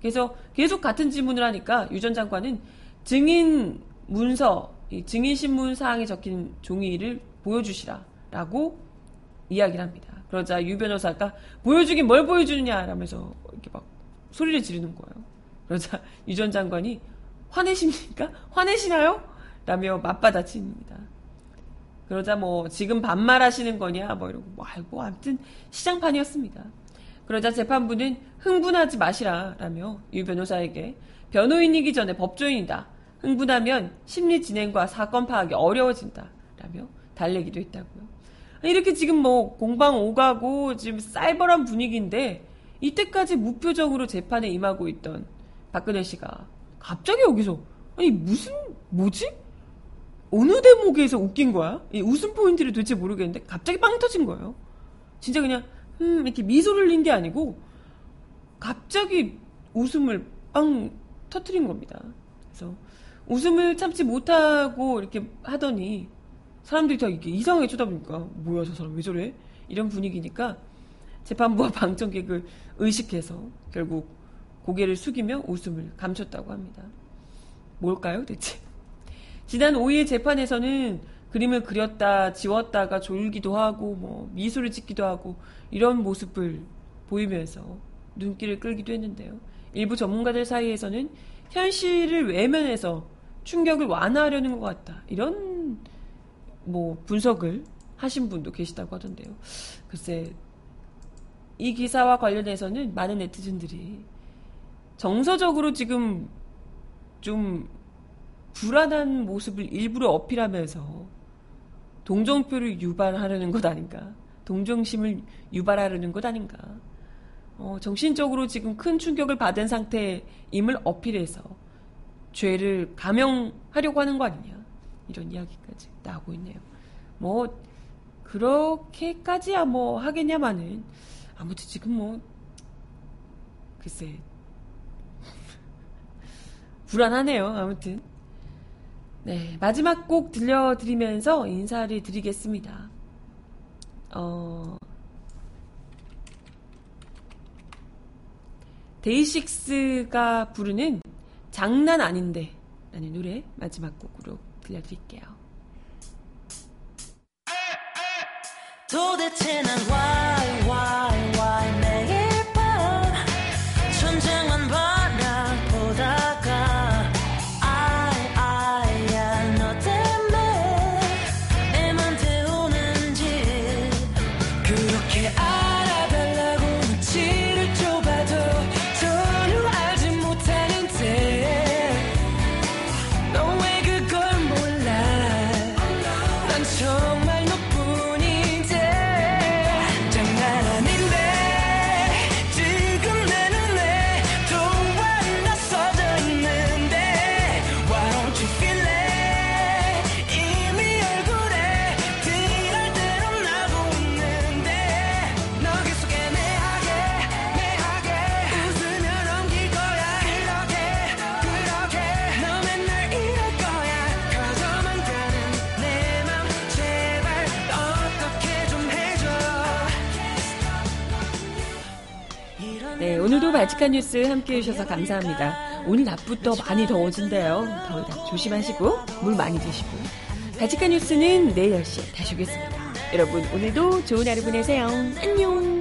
그래서 0.00 0.34
계속 0.54 0.80
같은 0.80 1.10
질문을 1.10 1.42
하니까 1.42 1.86
유 1.90 2.00
전 2.00 2.14
장관은 2.14 2.58
증인 3.04 3.82
문서, 4.06 4.72
증인 5.04 5.36
신문 5.36 5.74
사항에 5.74 6.06
적힌 6.06 6.54
종이를 6.62 7.20
보여주시라라고 7.44 8.78
이야기를 9.50 9.78
합니다. 9.84 10.14
그러자 10.30 10.64
유 10.64 10.78
변호사가 10.78 11.34
보여주긴 11.62 12.06
뭘 12.06 12.24
보여주느냐 12.26 12.86
라면서 12.86 13.34
이렇게 13.52 13.68
막 13.70 13.84
소리를 14.30 14.62
지르는 14.62 14.94
거예요. 14.94 15.24
그러자 15.68 16.00
유 16.26 16.34
전 16.34 16.50
장관이 16.50 17.02
화내십니까? 17.50 18.30
화내시나요? 18.50 19.22
라며 19.66 19.98
맞받아칩니다. 19.98 20.96
그러자 22.08 22.36
뭐 22.36 22.68
지금 22.68 23.02
반말하시는 23.02 23.78
거냐 23.78 24.14
뭐 24.14 24.30
이러고 24.30 24.44
뭐 24.54 24.64
알고 24.64 25.02
아무튼 25.02 25.38
시장판이었습니다. 25.70 26.64
그러자 27.26 27.50
재판부는 27.50 28.16
흥분하지 28.38 28.98
마시라 28.98 29.56
라며 29.58 30.00
유 30.12 30.24
변호사에게 30.24 30.96
변호인이기 31.30 31.92
전에 31.92 32.16
법조인이다. 32.16 32.86
흥분하면 33.18 33.92
심리 34.04 34.40
진행과 34.40 34.86
사건 34.86 35.26
파악이 35.26 35.54
어려워진다. 35.54 36.30
라며 36.58 36.86
달래기도 37.14 37.60
했다고요. 37.60 38.06
이렇게 38.62 38.94
지금 38.94 39.16
뭐 39.16 39.56
공방 39.56 39.96
오가고 39.96 40.76
지금 40.76 40.98
쌀벌한 40.98 41.64
분위기인데 41.64 42.46
이때까지 42.80 43.36
무표정으로 43.36 44.06
재판에 44.06 44.48
임하고 44.48 44.88
있던 44.88 45.26
박근혜 45.72 46.02
씨가 46.02 46.46
갑자기 46.78 47.22
여기서 47.22 47.58
아니 47.96 48.10
무슨 48.10 48.52
뭐지? 48.90 49.30
어느 50.38 50.60
대목에서 50.60 51.18
웃긴 51.18 51.52
거야? 51.52 51.82
이 51.92 52.00
웃음 52.00 52.34
포인트를 52.34 52.72
도대체 52.72 52.94
모르겠는데 52.94 53.44
갑자기 53.46 53.78
빵 53.78 53.98
터진 53.98 54.26
거예요. 54.26 54.54
진짜 55.20 55.40
그냥 55.40 55.64
음 56.00 56.26
이렇게 56.26 56.42
미소를 56.42 56.88
낸 56.88 57.02
게 57.02 57.10
아니고 57.10 57.58
갑자기 58.58 59.38
웃음을 59.74 60.26
빵 60.52 60.90
터트린 61.30 61.66
겁니다. 61.66 62.00
그래서 62.48 62.74
웃음을 63.26 63.76
참지 63.76 64.04
못하고 64.04 65.00
이렇게 65.00 65.28
하더니 65.42 66.08
사람들이 66.62 66.98
다 66.98 67.06
이렇게 67.08 67.30
이상하게 67.30 67.66
쳐다보니까 67.68 68.18
뭐야 68.34 68.64
저 68.64 68.74
사람 68.74 68.94
왜 68.94 69.02
저래? 69.02 69.34
이런 69.68 69.88
분위기니까 69.88 70.56
재판부와 71.24 71.70
방청객을 71.72 72.44
의식해서 72.78 73.40
결국 73.72 74.08
고개를 74.64 74.96
숙이며 74.96 75.44
웃음을 75.46 75.92
감췄다고 75.96 76.50
합니다. 76.52 76.82
뭘까요 77.78 78.24
대체? 78.24 78.58
지난 79.46 79.74
5일 79.74 80.06
재판에서는 80.06 81.00
그림을 81.30 81.62
그렸다 81.62 82.32
지웠다가 82.32 83.00
졸기도 83.00 83.56
하고 83.56 83.94
뭐 83.94 84.30
미소를 84.32 84.70
짓기도 84.70 85.04
하고 85.04 85.36
이런 85.70 86.02
모습을 86.02 86.62
보이면서 87.08 87.78
눈길을 88.16 88.58
끌기도 88.58 88.92
했는데요. 88.92 89.38
일부 89.72 89.94
전문가들 89.96 90.44
사이에서는 90.44 91.10
현실을 91.50 92.32
외면해서 92.32 93.06
충격을 93.44 93.86
완화하려는 93.86 94.58
것 94.58 94.60
같다. 94.60 95.02
이런 95.08 95.78
뭐 96.64 97.00
분석을 97.06 97.64
하신 97.96 98.28
분도 98.28 98.50
계시다고 98.50 98.96
하던데요. 98.96 99.34
글쎄 99.88 100.32
이 101.58 101.72
기사와 101.74 102.18
관련해서는 102.18 102.94
많은 102.94 103.18
네티즌들이 103.18 104.04
정서적으로 104.96 105.72
지금 105.72 106.28
좀 107.20 107.68
불안한 108.56 109.26
모습을 109.26 109.70
일부러 109.70 110.08
어필하면서 110.10 111.06
동정표를 112.04 112.80
유발하려는 112.80 113.50
것 113.50 113.64
아닌가. 113.66 114.14
동정심을 114.46 115.20
유발하려는 115.52 116.12
것 116.12 116.24
아닌가. 116.24 116.56
어, 117.58 117.76
정신적으로 117.80 118.46
지금 118.46 118.76
큰 118.76 118.98
충격을 118.98 119.36
받은 119.36 119.68
상태임을 119.68 120.78
어필해서 120.84 121.42
죄를 122.32 122.94
감형하려고 122.96 124.00
하는 124.00 124.16
거 124.18 124.24
아니냐. 124.24 124.56
이런 125.08 125.30
이야기까지 125.30 125.88
나오고 126.02 126.32
있네요. 126.34 126.58
뭐 127.18 127.62
그렇게까지야 128.22 129.66
뭐 129.66 129.98
하겠냐마는 129.98 130.82
아무튼 131.36 131.66
지금 131.68 131.92
뭐 131.92 132.20
글쎄 133.78 134.18
불안하네요. 136.86 137.46
아무튼 137.48 138.00
네 139.26 139.56
마지막 139.58 140.06
곡 140.06 140.30
들려드리면서 140.30 141.48
인사를 141.48 142.00
드리겠습니다. 142.00 142.88
어 144.14 144.76
데이식스가 149.02 150.52
부르는 150.52 151.00
장난 151.50 152.00
아닌데 152.00 152.52
라는 152.92 153.12
노래 153.12 153.42
마지막 153.56 153.98
곡으로 153.98 154.38
들려드릴게요. 154.62 155.22
도대체 158.88 159.60
난 159.62 159.76
why 159.88 160.60
why 160.70 161.25
오늘도 223.46 223.58
발칙한 223.58 223.92
뉴스 223.92 224.16
함께 224.24 224.56
해주셔서 224.56 224.86
감사합니다. 224.88 225.84
오늘 225.86 226.04
낮부터 226.04 226.56
많이 226.66 226.84
더워진대요. 226.84 227.64
더위 227.88 228.04
다 228.06 228.24
조심하시고, 228.24 228.98
물 229.22 229.36
많이 229.36 229.56
드시고. 229.60 229.88
발칙한 230.58 230.90
뉴스는 230.90 231.54
내일 231.54 231.80
10시에 231.80 232.12
다시 232.12 232.34
오겠습니다. 232.34 232.70
여러분, 233.12 233.46
오늘도 233.54 234.04
좋은 234.04 234.26
하루 234.26 234.42
보내세요. 234.42 234.88
안녕! 234.88 235.75